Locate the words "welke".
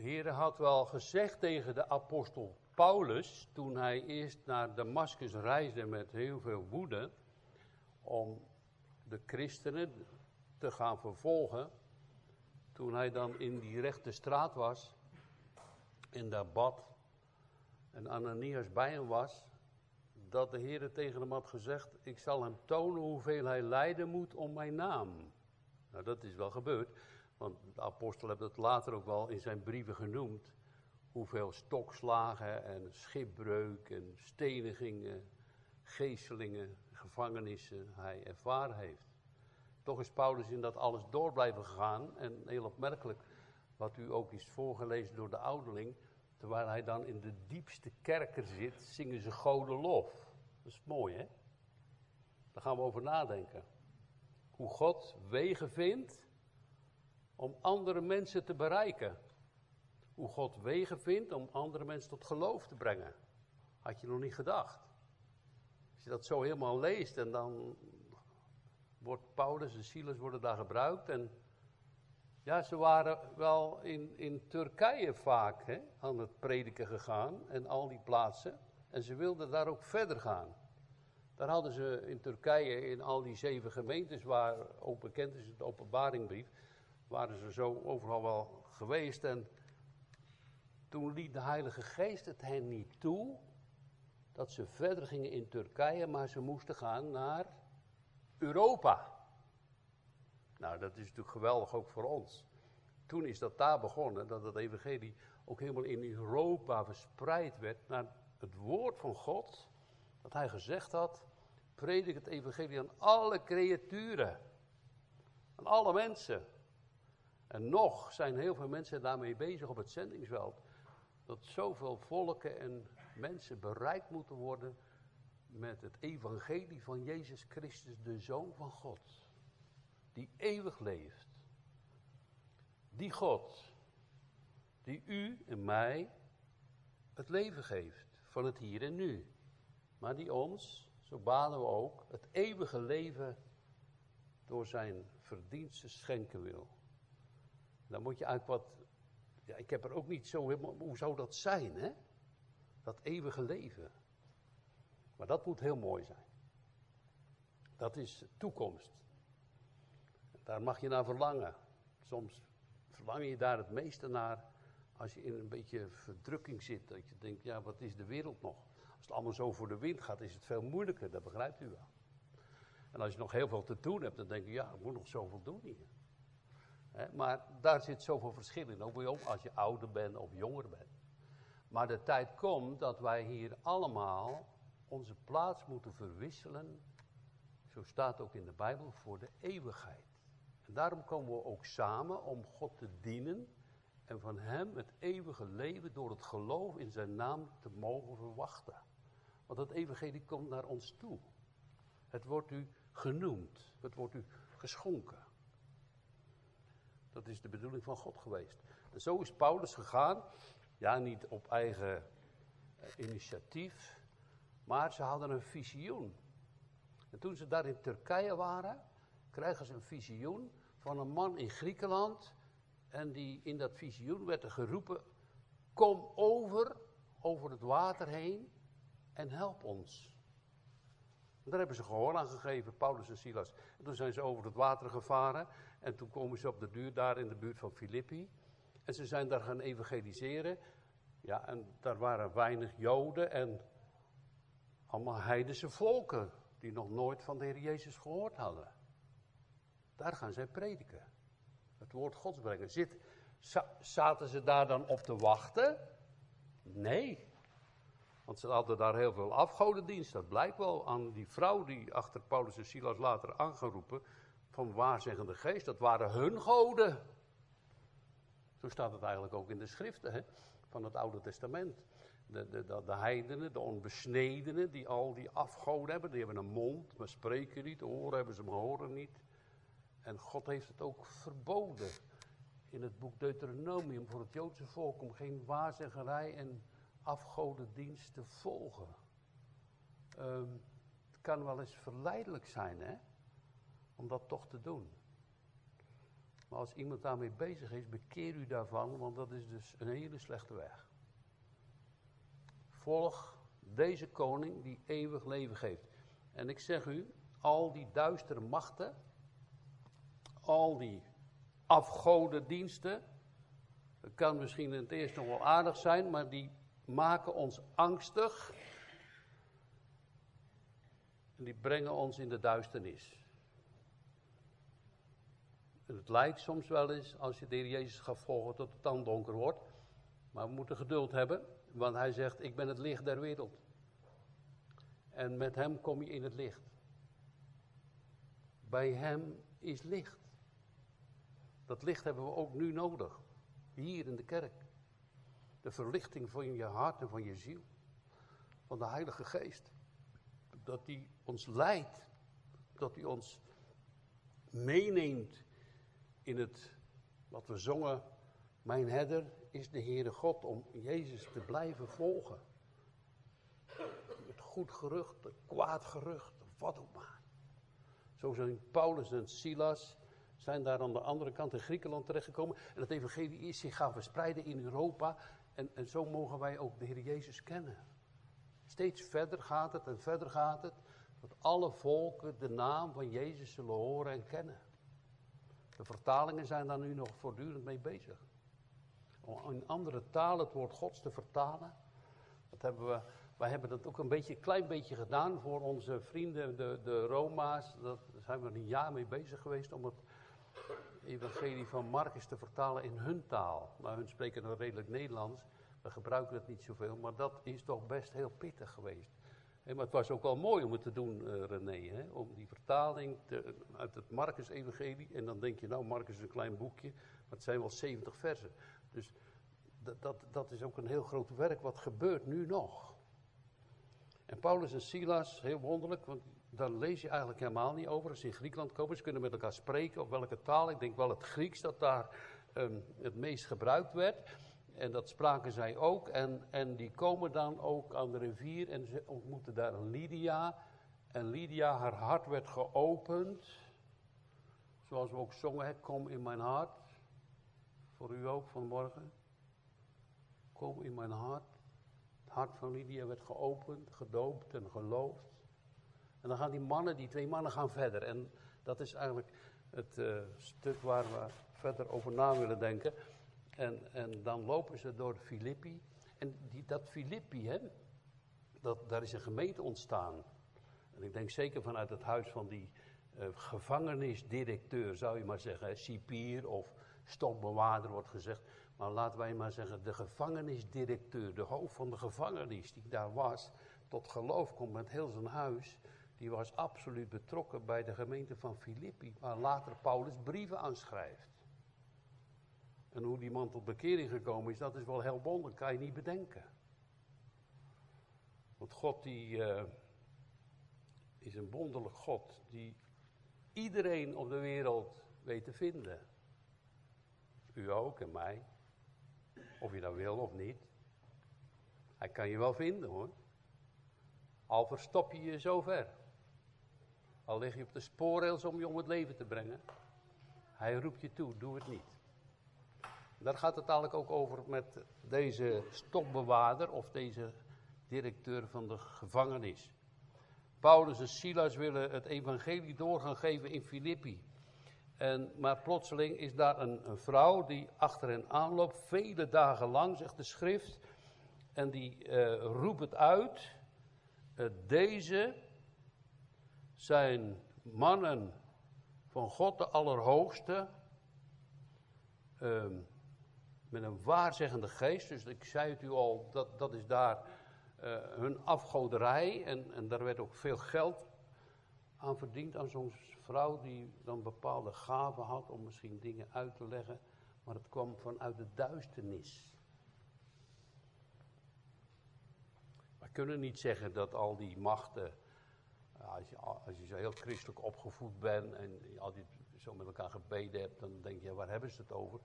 430.10-430.42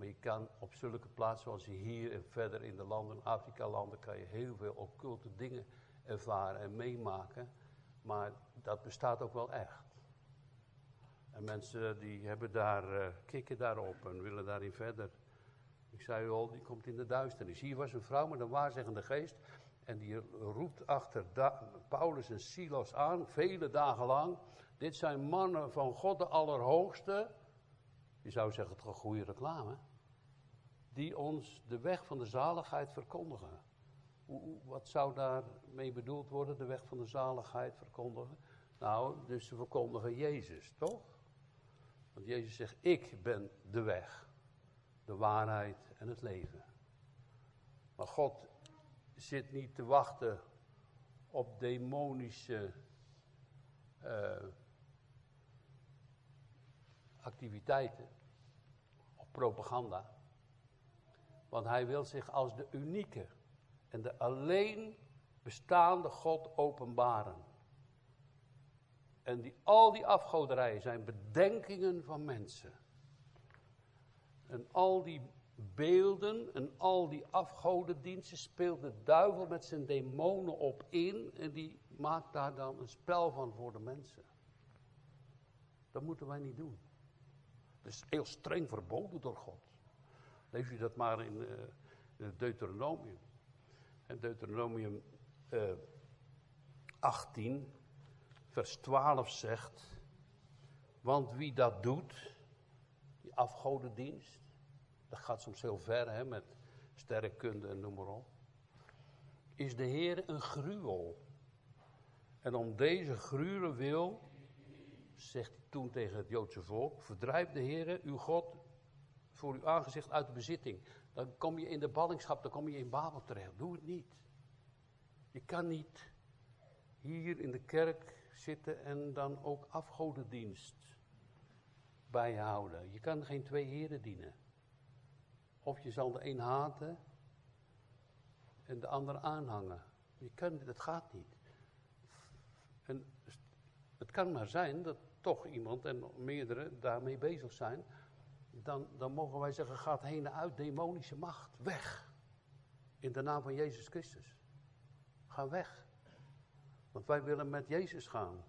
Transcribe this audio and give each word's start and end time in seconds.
Maar 0.00 0.08
je 0.08 0.18
kan 0.20 0.48
op 0.58 0.74
zulke 0.74 1.08
plaatsen 1.08 1.44
zoals 1.44 1.64
hier 1.64 2.12
en 2.12 2.24
verder 2.24 2.62
in 2.62 2.76
de 2.76 2.84
landen, 2.84 3.24
Afrika-landen, 3.24 3.98
kan 3.98 4.18
je 4.18 4.24
heel 4.24 4.56
veel 4.56 4.72
occulte 4.72 5.28
dingen 5.36 5.66
ervaren 6.04 6.60
en 6.60 6.76
meemaken. 6.76 7.50
Maar 8.02 8.32
dat 8.62 8.82
bestaat 8.82 9.22
ook 9.22 9.32
wel 9.32 9.52
echt. 9.52 9.84
En 11.30 11.44
mensen 11.44 11.98
die 11.98 12.26
hebben 12.26 12.52
daar, 12.52 12.84
uh, 12.84 13.06
kikken 13.24 13.58
daarop 13.58 14.06
en 14.06 14.22
willen 14.22 14.44
daarin 14.44 14.72
verder. 14.72 15.10
Ik 15.90 16.02
zei 16.02 16.26
u 16.26 16.30
al, 16.30 16.50
die 16.50 16.60
komt 16.60 16.86
in 16.86 16.96
de 16.96 17.06
duisternis. 17.06 17.60
Hier 17.60 17.76
was 17.76 17.92
een 17.92 18.02
vrouw 18.02 18.26
met 18.26 18.40
een 18.40 18.48
waarzeggende 18.48 19.02
geest. 19.02 19.36
En 19.84 19.98
die 19.98 20.20
roept 20.30 20.86
achter 20.86 21.24
Paulus 21.88 22.30
en 22.30 22.40
Silas 22.40 22.94
aan, 22.94 23.26
vele 23.26 23.70
dagen 23.70 24.06
lang. 24.06 24.38
Dit 24.76 24.96
zijn 24.96 25.20
mannen 25.20 25.72
van 25.72 25.94
God 25.94 26.18
de 26.18 26.26
Allerhoogste. 26.26 27.30
Je 28.22 28.30
zou 28.30 28.52
zeggen, 28.52 28.76
is 28.76 28.84
een 28.84 28.94
goede 28.94 29.24
reclame. 29.24 29.76
Die 30.92 31.18
ons 31.18 31.62
de 31.66 31.78
weg 31.78 32.06
van 32.06 32.18
de 32.18 32.26
zaligheid 32.26 32.92
verkondigen. 32.92 33.62
Wat 34.64 34.88
zou 34.88 35.14
daarmee 35.14 35.92
bedoeld 35.92 36.28
worden, 36.28 36.56
de 36.56 36.64
weg 36.64 36.86
van 36.86 36.98
de 36.98 37.06
zaligheid 37.06 37.76
verkondigen? 37.76 38.38
Nou, 38.78 39.26
dus 39.26 39.46
ze 39.46 39.56
verkondigen 39.56 40.14
Jezus, 40.14 40.74
toch? 40.78 41.18
Want 42.12 42.26
Jezus 42.26 42.56
zegt, 42.56 42.76
ik 42.80 43.22
ben 43.22 43.50
de 43.70 43.80
weg, 43.80 44.28
de 45.04 45.16
waarheid 45.16 45.92
en 45.98 46.08
het 46.08 46.22
leven. 46.22 46.64
Maar 47.96 48.06
God 48.06 48.48
zit 49.14 49.52
niet 49.52 49.74
te 49.74 49.84
wachten 49.84 50.40
op 51.30 51.60
demonische 51.60 52.72
uh, 54.04 54.44
activiteiten, 57.20 58.08
of 59.16 59.30
propaganda. 59.30 60.19
Want 61.50 61.66
hij 61.66 61.86
wil 61.86 62.04
zich 62.04 62.30
als 62.30 62.56
de 62.56 62.66
unieke 62.70 63.26
en 63.88 64.02
de 64.02 64.18
alleen 64.18 64.96
bestaande 65.42 66.08
God 66.08 66.56
openbaren. 66.56 67.36
En 69.22 69.40
die, 69.40 69.54
al 69.62 69.92
die 69.92 70.06
afgoderijen 70.06 70.80
zijn 70.80 71.04
bedenkingen 71.04 72.04
van 72.04 72.24
mensen. 72.24 72.72
En 74.46 74.68
al 74.70 75.02
die 75.02 75.20
beelden 75.54 76.54
en 76.54 76.72
al 76.76 77.08
die 77.08 77.26
afgodendiensten 77.26 78.36
speelt 78.36 78.80
de 78.80 79.02
duivel 79.04 79.46
met 79.46 79.64
zijn 79.64 79.86
demonen 79.86 80.58
op 80.58 80.84
in. 80.88 81.30
En 81.34 81.52
die 81.52 81.78
maakt 81.96 82.32
daar 82.32 82.54
dan 82.54 82.78
een 82.78 82.88
spel 82.88 83.30
van 83.30 83.52
voor 83.52 83.72
de 83.72 83.80
mensen. 83.80 84.22
Dat 85.90 86.02
moeten 86.02 86.26
wij 86.26 86.38
niet 86.38 86.56
doen. 86.56 86.78
Dat 87.82 87.92
is 87.92 88.04
heel 88.08 88.24
streng 88.24 88.68
verboden 88.68 89.20
door 89.20 89.36
God. 89.36 89.69
Lees 90.50 90.70
je 90.70 90.78
dat 90.78 90.96
maar 90.96 91.24
in, 91.24 91.36
uh, 92.16 92.28
Deuteronomium. 92.36 93.18
En 94.06 94.20
Deuteronomium 94.20 95.02
uh, 95.50 95.70
eh, 95.70 95.76
18, 96.98 97.72
vers 98.48 98.76
12 98.76 99.30
zegt, 99.30 99.90
want 101.00 101.32
wie 101.32 101.52
dat 101.52 101.82
doet, 101.82 102.34
die 103.20 103.34
afgodendienst, 103.34 104.38
dat 105.08 105.18
gaat 105.18 105.42
soms 105.42 105.62
heel 105.62 105.78
ver 105.78 106.10
hè, 106.10 106.24
met 106.24 106.44
sterrenkunde 106.94 107.68
en 107.68 107.80
noem 107.80 107.94
maar 107.94 108.06
op, 108.06 108.26
is 109.54 109.76
de 109.76 109.84
Heer 109.84 110.28
een 110.28 110.40
gruwel. 110.40 111.18
En 112.40 112.54
om 112.54 112.76
deze 112.76 113.16
gruwelen 113.16 113.76
wil, 113.76 114.30
zegt 115.14 115.50
hij 115.50 115.64
toen 115.68 115.90
tegen 115.90 116.16
het 116.16 116.28
Joodse 116.28 116.62
volk, 116.62 117.02
verdrijf 117.02 117.52
de 117.52 117.60
Heer, 117.60 118.00
uw 118.02 118.16
God, 118.16 118.59
voor 119.40 119.54
uw 119.54 119.66
aangezicht 119.66 120.10
uit 120.10 120.26
de 120.26 120.32
bezitting. 120.32 120.82
Dan 121.12 121.36
kom 121.36 121.58
je 121.58 121.68
in 121.68 121.80
de 121.80 121.88
ballingschap, 121.88 122.42
dan 122.42 122.50
kom 122.50 122.68
je 122.68 122.78
in 122.78 122.90
Babel 122.90 123.24
terecht. 123.24 123.58
Doe 123.58 123.72
het 123.72 123.86
niet. 123.86 124.16
Je 125.30 125.40
kan 125.40 125.66
niet 125.66 126.10
hier 127.00 127.40
in 127.40 127.50
de 127.50 127.60
kerk 127.60 128.16
zitten 128.34 128.84
en 128.84 129.12
dan 129.12 129.42
ook 129.42 129.66
afgodendienst 129.70 130.96
bijhouden. 132.10 132.92
Je 132.92 133.00
kan 133.00 133.24
geen 133.24 133.42
twee 133.42 133.64
heren 133.64 134.02
dienen. 134.02 134.34
Of 135.62 135.80
je 135.80 135.90
zal 135.90 136.12
de 136.12 136.24
een 136.24 136.38
haten 136.38 136.98
en 138.64 138.80
de 138.80 138.86
ander 138.86 139.18
aanhangen. 139.18 139.82
Je 140.18 140.30
kan, 140.34 140.58
dat 140.58 140.80
gaat 140.80 141.12
niet. 141.12 141.36
En 142.82 143.04
het 143.98 144.10
kan 144.10 144.32
maar 144.32 144.48
zijn 144.48 144.82
dat 144.82 144.96
toch 145.20 145.46
iemand 145.46 145.84
en 145.84 146.04
meerdere 146.16 146.78
daarmee 146.78 147.18
bezig 147.18 147.52
zijn. 147.52 147.84
Dan, 148.50 148.88
dan 148.96 149.12
mogen 149.12 149.40
wij 149.40 149.52
zeggen, 149.52 149.78
gaat 149.78 150.02
heen 150.02 150.26
en 150.26 150.32
uit, 150.32 150.56
demonische 150.56 151.16
macht, 151.16 151.56
weg. 151.62 152.12
In 152.98 153.12
de 153.12 153.22
naam 153.22 153.42
van 153.42 153.54
Jezus 153.54 153.88
Christus. 153.88 154.36
Ga 155.26 155.48
weg. 155.48 155.86
Want 156.92 157.06
wij 157.06 157.22
willen 157.22 157.50
met 157.50 157.68
Jezus 157.68 158.06
gaan. 158.06 158.44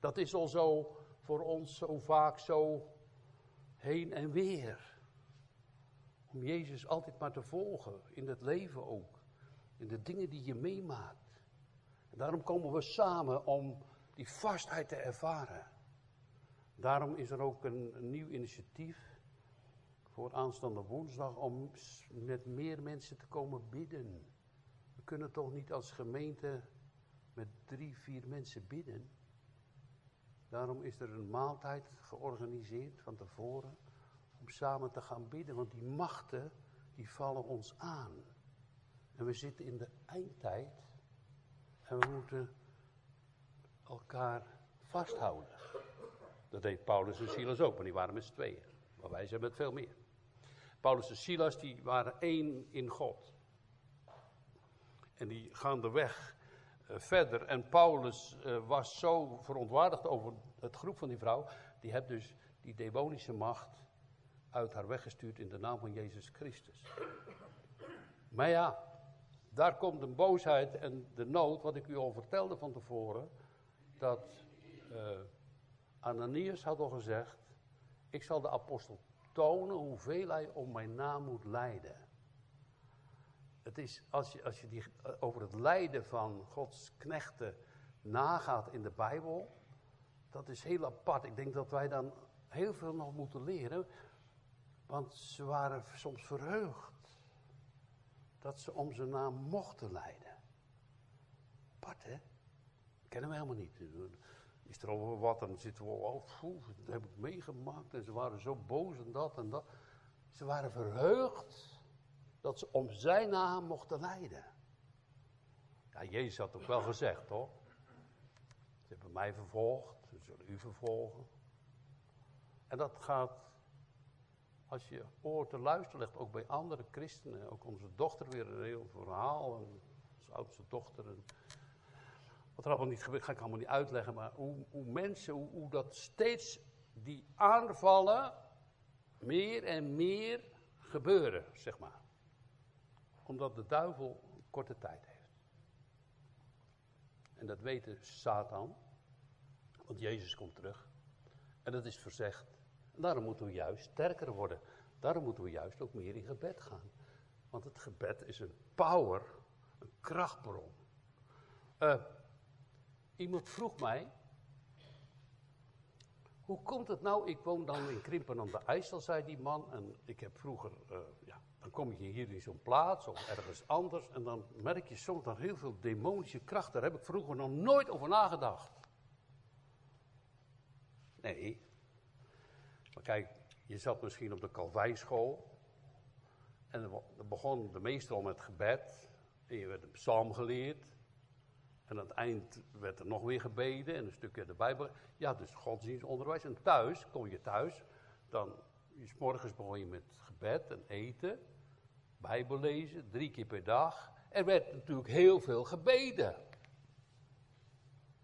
Dat 0.00 0.16
is 0.16 0.34
al 0.34 0.48
zo 0.48 0.96
voor 1.18 1.40
ons 1.40 1.76
zo 1.76 1.98
vaak 1.98 2.38
zo 2.38 2.88
heen 3.76 4.12
en 4.12 4.30
weer. 4.30 4.98
Om 6.26 6.42
Jezus 6.42 6.86
altijd 6.86 7.18
maar 7.18 7.32
te 7.32 7.42
volgen, 7.42 8.00
in 8.14 8.28
het 8.28 8.40
leven 8.40 8.86
ook. 8.86 9.20
In 9.76 9.88
de 9.88 10.02
dingen 10.02 10.28
die 10.28 10.44
je 10.44 10.54
meemaakt. 10.54 11.42
Daarom 12.10 12.42
komen 12.42 12.72
we 12.72 12.82
samen 12.82 13.46
om 13.46 13.78
die 14.14 14.28
vastheid 14.28 14.88
te 14.88 14.96
ervaren. 14.96 15.66
Daarom 16.74 17.14
is 17.14 17.30
er 17.30 17.40
ook 17.40 17.64
een 17.64 18.10
nieuw 18.10 18.28
initiatief 18.28 19.07
voor 20.18 20.34
aanstaande 20.34 20.82
woensdag 20.82 21.36
om 21.36 21.70
met 22.10 22.46
meer 22.46 22.82
mensen 22.82 23.16
te 23.16 23.26
komen 23.26 23.68
bidden. 23.68 24.26
We 24.94 25.02
kunnen 25.04 25.30
toch 25.30 25.52
niet 25.52 25.72
als 25.72 25.90
gemeente 25.90 26.62
met 27.34 27.48
drie, 27.64 27.96
vier 27.96 28.28
mensen 28.28 28.66
bidden. 28.66 29.10
Daarom 30.48 30.82
is 30.82 31.00
er 31.00 31.10
een 31.10 31.30
maaltijd 31.30 31.90
georganiseerd 32.00 33.00
van 33.00 33.16
tevoren 33.16 33.76
om 34.40 34.48
samen 34.48 34.90
te 34.90 35.00
gaan 35.00 35.28
bidden, 35.28 35.54
want 35.54 35.70
die 35.70 35.82
machten 35.82 36.52
die 36.94 37.10
vallen 37.10 37.44
ons 37.44 37.74
aan. 37.76 38.12
En 39.16 39.24
we 39.24 39.32
zitten 39.32 39.64
in 39.64 39.76
de 39.76 39.88
eindtijd 40.06 40.82
en 41.82 42.00
we 42.00 42.08
moeten 42.08 42.54
elkaar 43.84 44.46
vasthouden. 44.84 45.54
Dat 46.48 46.62
deed 46.62 46.84
Paulus 46.84 47.20
en 47.20 47.28
Silas 47.28 47.60
ook, 47.60 47.74
maar 47.74 47.84
die 47.84 47.92
waren 47.92 48.14
met 48.14 48.24
z'n 48.24 48.34
tweeën. 48.34 48.62
Maar 49.00 49.10
wij 49.10 49.26
zijn 49.26 49.40
met 49.40 49.54
veel 49.54 49.72
meer. 49.72 50.06
Paulus 50.80 51.08
en 51.10 51.16
Silas 51.16 51.58
die 51.58 51.82
waren 51.82 52.20
één 52.20 52.66
in 52.70 52.88
God. 52.88 53.32
En 55.14 55.28
die 55.28 55.54
gaan 55.54 55.80
de 55.80 55.90
weg 55.90 56.36
uh, 56.90 56.98
verder. 56.98 57.42
En 57.42 57.68
Paulus 57.68 58.36
uh, 58.46 58.66
was 58.66 58.98
zo 58.98 59.36
verontwaardigd 59.42 60.06
over 60.06 60.32
het 60.60 60.76
groep 60.76 60.98
van 60.98 61.08
die 61.08 61.18
vrouw. 61.18 61.46
Die 61.80 61.92
heeft 61.92 62.08
dus 62.08 62.34
die 62.62 62.74
demonische 62.74 63.32
macht 63.32 63.68
uit 64.50 64.74
haar 64.74 64.86
weggestuurd 64.86 65.38
in 65.38 65.48
de 65.48 65.58
naam 65.58 65.78
van 65.78 65.92
Jezus 65.92 66.28
Christus. 66.28 66.82
Maar 68.28 68.48
ja, 68.48 68.84
daar 69.50 69.76
komt 69.76 70.02
een 70.02 70.14
boosheid 70.14 70.74
en 70.74 71.06
de 71.14 71.26
nood, 71.26 71.62
wat 71.62 71.76
ik 71.76 71.86
u 71.86 71.96
al 71.96 72.12
vertelde 72.12 72.56
van 72.56 72.72
tevoren. 72.72 73.30
Dat 73.96 74.44
uh, 74.92 75.18
Ananias 76.00 76.64
had 76.64 76.80
al 76.80 76.88
gezegd: 76.90 77.38
Ik 78.10 78.22
zal 78.22 78.40
de 78.40 78.50
apostel 78.50 78.98
tonen 79.38 79.76
hoeveel 79.76 80.28
hij 80.28 80.50
om 80.52 80.72
mijn 80.72 80.94
naam 80.94 81.24
moet 81.24 81.44
lijden. 81.44 81.96
Het 83.62 83.78
is, 83.78 84.02
als 84.10 84.32
je, 84.32 84.44
als 84.44 84.60
je 84.60 84.68
die, 84.68 84.84
eh, 85.02 85.12
over 85.20 85.40
het 85.40 85.52
lijden 85.52 86.04
van 86.04 86.44
Gods 86.44 86.96
knechten 86.96 87.56
nagaat 88.00 88.72
in 88.72 88.82
de 88.82 88.90
Bijbel, 88.90 89.62
dat 90.30 90.48
is 90.48 90.62
heel 90.62 90.84
apart. 90.84 91.24
Ik 91.24 91.36
denk 91.36 91.54
dat 91.54 91.70
wij 91.70 91.88
dan 91.88 92.12
heel 92.48 92.74
veel 92.74 92.94
nog 92.94 93.14
moeten 93.14 93.42
leren, 93.42 93.86
want 94.86 95.14
ze 95.14 95.44
waren 95.44 95.84
soms 95.94 96.26
verheugd 96.26 97.18
dat 98.38 98.60
ze 98.60 98.74
om 98.74 98.92
zijn 98.92 99.08
naam 99.08 99.34
mochten 99.34 99.92
lijden. 99.92 100.36
Apart, 101.74 102.04
hè? 102.04 102.18
Kennen 103.08 103.30
we 103.30 103.36
helemaal 103.36 103.56
niet. 103.56 103.80
Is 104.68 104.82
er 104.82 104.90
over 104.90 105.18
wat, 105.18 105.40
dan 105.40 105.58
zitten 105.58 105.84
we, 105.84 105.90
oh, 105.90 106.26
dat 106.40 106.86
heb 106.86 107.04
ik 107.04 107.16
meegemaakt 107.16 107.94
en 107.94 108.04
ze 108.04 108.12
waren 108.12 108.40
zo 108.40 108.56
boos 108.56 108.98
en 108.98 109.12
dat 109.12 109.38
en 109.38 109.50
dat. 109.50 109.64
Ze 110.30 110.44
waren 110.44 110.72
verheugd 110.72 111.80
dat 112.40 112.58
ze 112.58 112.72
om 112.72 112.90
zijn 112.90 113.30
naam 113.30 113.64
mochten 113.64 114.00
lijden. 114.00 114.44
Ja, 115.90 116.04
Jezus 116.04 116.38
had 116.38 116.54
ook 116.56 116.66
wel 116.66 116.82
gezegd, 116.82 117.26
toch? 117.26 117.50
Ze 118.82 118.94
hebben 118.94 119.12
mij 119.12 119.34
vervolgd, 119.34 120.06
ze 120.08 120.18
zullen 120.18 120.48
u 120.48 120.58
vervolgen. 120.58 121.26
En 122.66 122.78
dat 122.78 122.96
gaat, 122.96 123.44
als 124.66 124.88
je 124.88 125.04
oor 125.20 125.46
te 125.46 125.58
luisteren 125.58 126.00
legt, 126.00 126.16
ook 126.16 126.32
bij 126.32 126.46
andere 126.46 126.84
christenen. 126.90 127.50
Ook 127.50 127.64
onze 127.64 127.94
dochter 127.94 128.28
weer 128.28 128.48
een 128.48 128.64
heel 128.64 128.86
verhaal, 128.86 129.56
en 129.56 129.66
onze 130.14 130.32
oudste 130.32 130.62
dochter. 130.68 131.06
En 131.06 131.24
wat 132.58 132.66
er 132.66 132.70
allemaal 132.70 132.90
niet 132.90 133.04
gebeurt, 133.04 133.22
ga 133.22 133.32
ik 133.32 133.40
allemaal 133.40 133.58
niet 133.58 133.66
uitleggen. 133.66 134.14
Maar 134.14 134.32
hoe, 134.32 134.66
hoe 134.70 134.84
mensen, 134.84 135.34
hoe, 135.34 135.50
hoe 135.50 135.70
dat 135.70 135.96
steeds 135.96 136.60
die 136.92 137.26
aanvallen 137.34 138.32
meer 139.18 139.64
en 139.64 139.94
meer 139.94 140.44
gebeuren, 140.78 141.44
zeg 141.52 141.78
maar 141.78 142.00
omdat 143.28 143.54
de 143.54 143.66
duivel 143.66 144.20
korte 144.50 144.78
tijd 144.78 145.06
heeft. 145.06 145.30
En 147.34 147.46
dat 147.46 147.60
weet 147.60 147.98
Satan, 148.00 148.76
want 149.86 150.00
Jezus 150.00 150.34
komt 150.34 150.54
terug. 150.54 150.88
En 151.62 151.72
dat 151.72 151.84
is 151.86 151.98
verzegd. 151.98 152.56
Daarom 152.96 153.24
moeten 153.24 153.46
we 153.46 153.52
juist 153.52 153.84
sterker 153.84 154.32
worden. 154.32 154.60
Daarom 155.00 155.24
moeten 155.24 155.44
we 155.44 155.50
juist 155.50 155.80
ook 155.80 155.94
meer 155.94 156.16
in 156.16 156.24
gebed 156.24 156.60
gaan. 156.60 156.90
Want 157.50 157.64
het 157.64 157.78
gebed 157.78 158.22
is 158.22 158.38
een 158.38 158.54
power, 158.74 159.22
een 159.78 159.92
krachtbron. 160.00 160.72
Uh, 161.78 162.02
iemand 163.18 163.48
vroeg 163.48 163.80
mij, 163.80 164.06
hoe 166.44 166.62
komt 166.62 166.88
het 166.88 167.00
nou, 167.00 167.30
ik 167.30 167.38
woon 167.38 167.64
dan 167.66 167.90
in 167.90 168.00
Krimpen 168.00 168.40
aan 168.40 168.50
de 168.50 168.60
IJssel, 168.66 169.00
zei 169.00 169.24
die 169.24 169.38
man. 169.38 169.72
En 169.72 169.96
ik 170.04 170.20
heb 170.20 170.38
vroeger, 170.38 170.70
uh, 170.90 170.98
ja, 171.24 171.42
dan 171.60 171.70
kom 171.70 171.92
je 171.92 172.06
hier 172.06 172.30
in 172.30 172.42
zo'n 172.42 172.62
plaats 172.62 173.06
of 173.06 173.28
ergens 173.28 173.66
anders. 173.66 174.08
En 174.08 174.22
dan 174.22 174.44
merk 174.54 174.88
je 174.88 174.96
soms 174.96 175.24
dat 175.24 175.36
heel 175.36 175.56
veel 175.56 175.76
demonische 175.80 176.38
kracht. 176.38 176.72
Daar 176.72 176.82
heb 176.82 176.94
ik 176.94 177.04
vroeger 177.04 177.36
nog 177.36 177.50
nooit 177.50 177.90
over 177.90 178.08
nagedacht. 178.08 178.72
Nee. 181.20 181.60
Maar 182.94 183.02
kijk, 183.02 183.28
je 183.66 183.78
zat 183.78 184.02
misschien 184.02 184.32
op 184.32 184.40
de 184.40 184.50
Calvijnschool. 184.50 185.58
En 186.68 186.82
dan 186.82 187.02
begon 187.28 187.72
de 187.72 187.80
meester 187.80 188.22
met 188.22 188.40
gebed. 188.40 189.08
En 189.46 189.56
je 189.56 189.66
werd 189.66 189.82
een 189.82 189.90
psalm 189.90 190.32
geleerd. 190.32 190.86
En 191.88 191.98
aan 191.98 192.08
het 192.08 192.16
eind 192.16 192.62
werd 192.72 192.98
er 192.98 193.06
nog 193.06 193.22
weer 193.22 193.40
gebeden 193.40 193.94
en 193.94 194.04
een 194.04 194.12
stukje 194.12 194.44
de 194.44 194.54
Bijbel. 194.54 194.88
Ja, 195.16 195.34
dus 195.34 195.54
godsdienstonderwijs. 195.54 196.44
En 196.44 196.62
thuis, 196.62 197.06
kom 197.10 197.26
je 197.26 197.40
thuis, 197.40 197.84
dan, 198.28 198.52
s 199.04 199.14
morgens 199.18 199.54
begon 199.54 199.78
je 199.78 199.86
met 199.86 200.02
gebed 200.16 200.70
en 200.70 200.84
eten, 200.86 201.40
Bijbel 202.16 202.58
lezen, 202.58 203.10
drie 203.10 203.30
keer 203.30 203.46
per 203.46 203.64
dag. 203.64 204.10
Er 204.28 204.44
werd 204.44 204.72
natuurlijk 204.72 205.08
heel 205.08 205.40
veel 205.40 205.64
gebeden. 205.64 206.34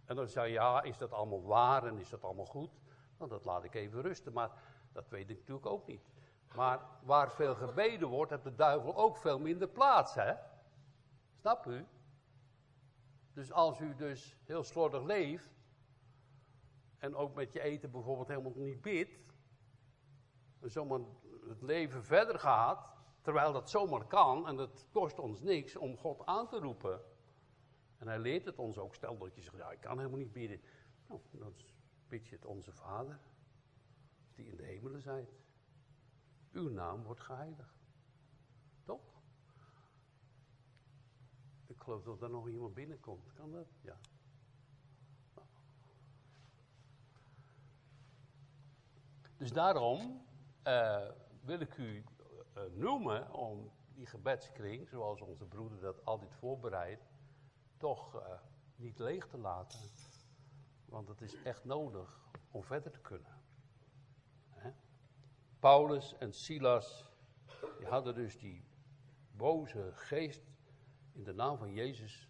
En 0.04 0.16
dan 0.16 0.28
zei 0.28 0.46
je, 0.46 0.52
ja, 0.52 0.82
is 0.82 0.98
dat 0.98 1.12
allemaal 1.12 1.42
waar 1.42 1.86
en 1.86 1.98
is 1.98 2.08
dat 2.08 2.24
allemaal 2.24 2.46
goed? 2.46 2.70
Nou, 3.18 3.30
dat 3.30 3.44
laat 3.44 3.64
ik 3.64 3.74
even 3.74 4.02
rusten, 4.02 4.32
maar 4.32 4.50
dat 4.92 5.08
weet 5.08 5.30
ik 5.30 5.38
natuurlijk 5.38 5.66
ook 5.66 5.86
niet. 5.86 6.10
Maar 6.54 6.80
waar 7.02 7.30
veel 7.30 7.54
gebeden 7.54 8.08
wordt, 8.08 8.30
heeft 8.30 8.44
de 8.44 8.54
duivel 8.54 8.96
ook 8.96 9.16
veel 9.16 9.38
minder 9.38 9.68
plaats, 9.68 10.14
hè? 10.14 10.34
Snap 11.40 11.66
u? 11.66 11.86
Dus 13.34 13.52
als 13.52 13.80
u 13.80 13.94
dus 13.94 14.36
heel 14.44 14.62
slordig 14.62 15.02
leeft, 15.02 15.54
en 16.98 17.14
ook 17.14 17.34
met 17.34 17.52
je 17.52 17.60
eten 17.60 17.90
bijvoorbeeld 17.90 18.28
helemaal 18.28 18.52
niet 18.54 18.80
bidt, 18.80 19.32
en 20.60 20.70
zomaar 20.70 21.00
het 21.48 21.62
leven 21.62 22.04
verder 22.04 22.38
gaat, 22.38 22.92
terwijl 23.20 23.52
dat 23.52 23.70
zomaar 23.70 24.06
kan, 24.06 24.46
en 24.46 24.56
het 24.56 24.86
kost 24.92 25.18
ons 25.18 25.40
niks 25.40 25.76
om 25.76 25.96
God 25.96 26.26
aan 26.26 26.48
te 26.48 26.58
roepen. 26.58 27.00
En 27.98 28.06
hij 28.06 28.18
leert 28.18 28.44
het 28.44 28.58
ons 28.58 28.78
ook, 28.78 28.94
stel 28.94 29.18
dat 29.18 29.34
je 29.34 29.42
zegt, 29.42 29.56
ja, 29.56 29.70
ik 29.70 29.80
kan 29.80 29.98
helemaal 29.98 30.18
niet 30.18 30.32
bidden. 30.32 30.60
Nou, 31.08 31.20
dan 31.30 31.54
bid 32.08 32.26
je 32.26 32.34
het 32.34 32.44
onze 32.44 32.72
Vader, 32.72 33.20
die 34.34 34.46
in 34.46 34.56
de 34.56 34.64
hemelen 34.64 35.00
zijt. 35.00 35.34
Uw 36.52 36.68
naam 36.68 37.02
wordt 37.02 37.20
geheiligd. 37.20 37.78
Toch? 38.82 39.22
Ik 41.66 41.73
geloof 41.84 42.02
dat 42.02 42.22
er 42.22 42.30
nog 42.30 42.48
iemand 42.48 42.74
binnenkomt. 42.74 43.32
Kan 43.32 43.50
dat? 43.50 43.66
Ja. 43.80 43.96
Dus 49.36 49.52
daarom 49.52 50.24
uh, 50.66 51.10
wil 51.42 51.60
ik 51.60 51.76
u 51.76 52.04
uh, 52.56 52.62
noemen 52.72 53.32
om 53.32 53.70
die 53.94 54.06
gebedskring, 54.06 54.88
zoals 54.88 55.20
onze 55.20 55.44
broeder 55.44 55.80
dat 55.80 56.04
altijd 56.04 56.34
voorbereidt, 56.34 57.04
toch 57.76 58.14
uh, 58.14 58.40
niet 58.76 58.98
leeg 58.98 59.26
te 59.26 59.38
laten. 59.38 59.78
Want 60.84 61.08
het 61.08 61.20
is 61.20 61.42
echt 61.42 61.64
nodig 61.64 62.20
om 62.50 62.64
verder 62.64 62.90
te 62.90 63.00
kunnen. 63.00 63.42
Hè? 64.48 64.70
Paulus 65.58 66.14
en 66.18 66.32
Silas, 66.32 67.10
die 67.78 67.86
hadden 67.86 68.14
dus 68.14 68.38
die 68.38 68.64
boze 69.30 69.90
geest 69.94 70.53
in 71.14 71.24
de 71.24 71.32
naam 71.32 71.58
van 71.58 71.72
Jezus, 71.72 72.28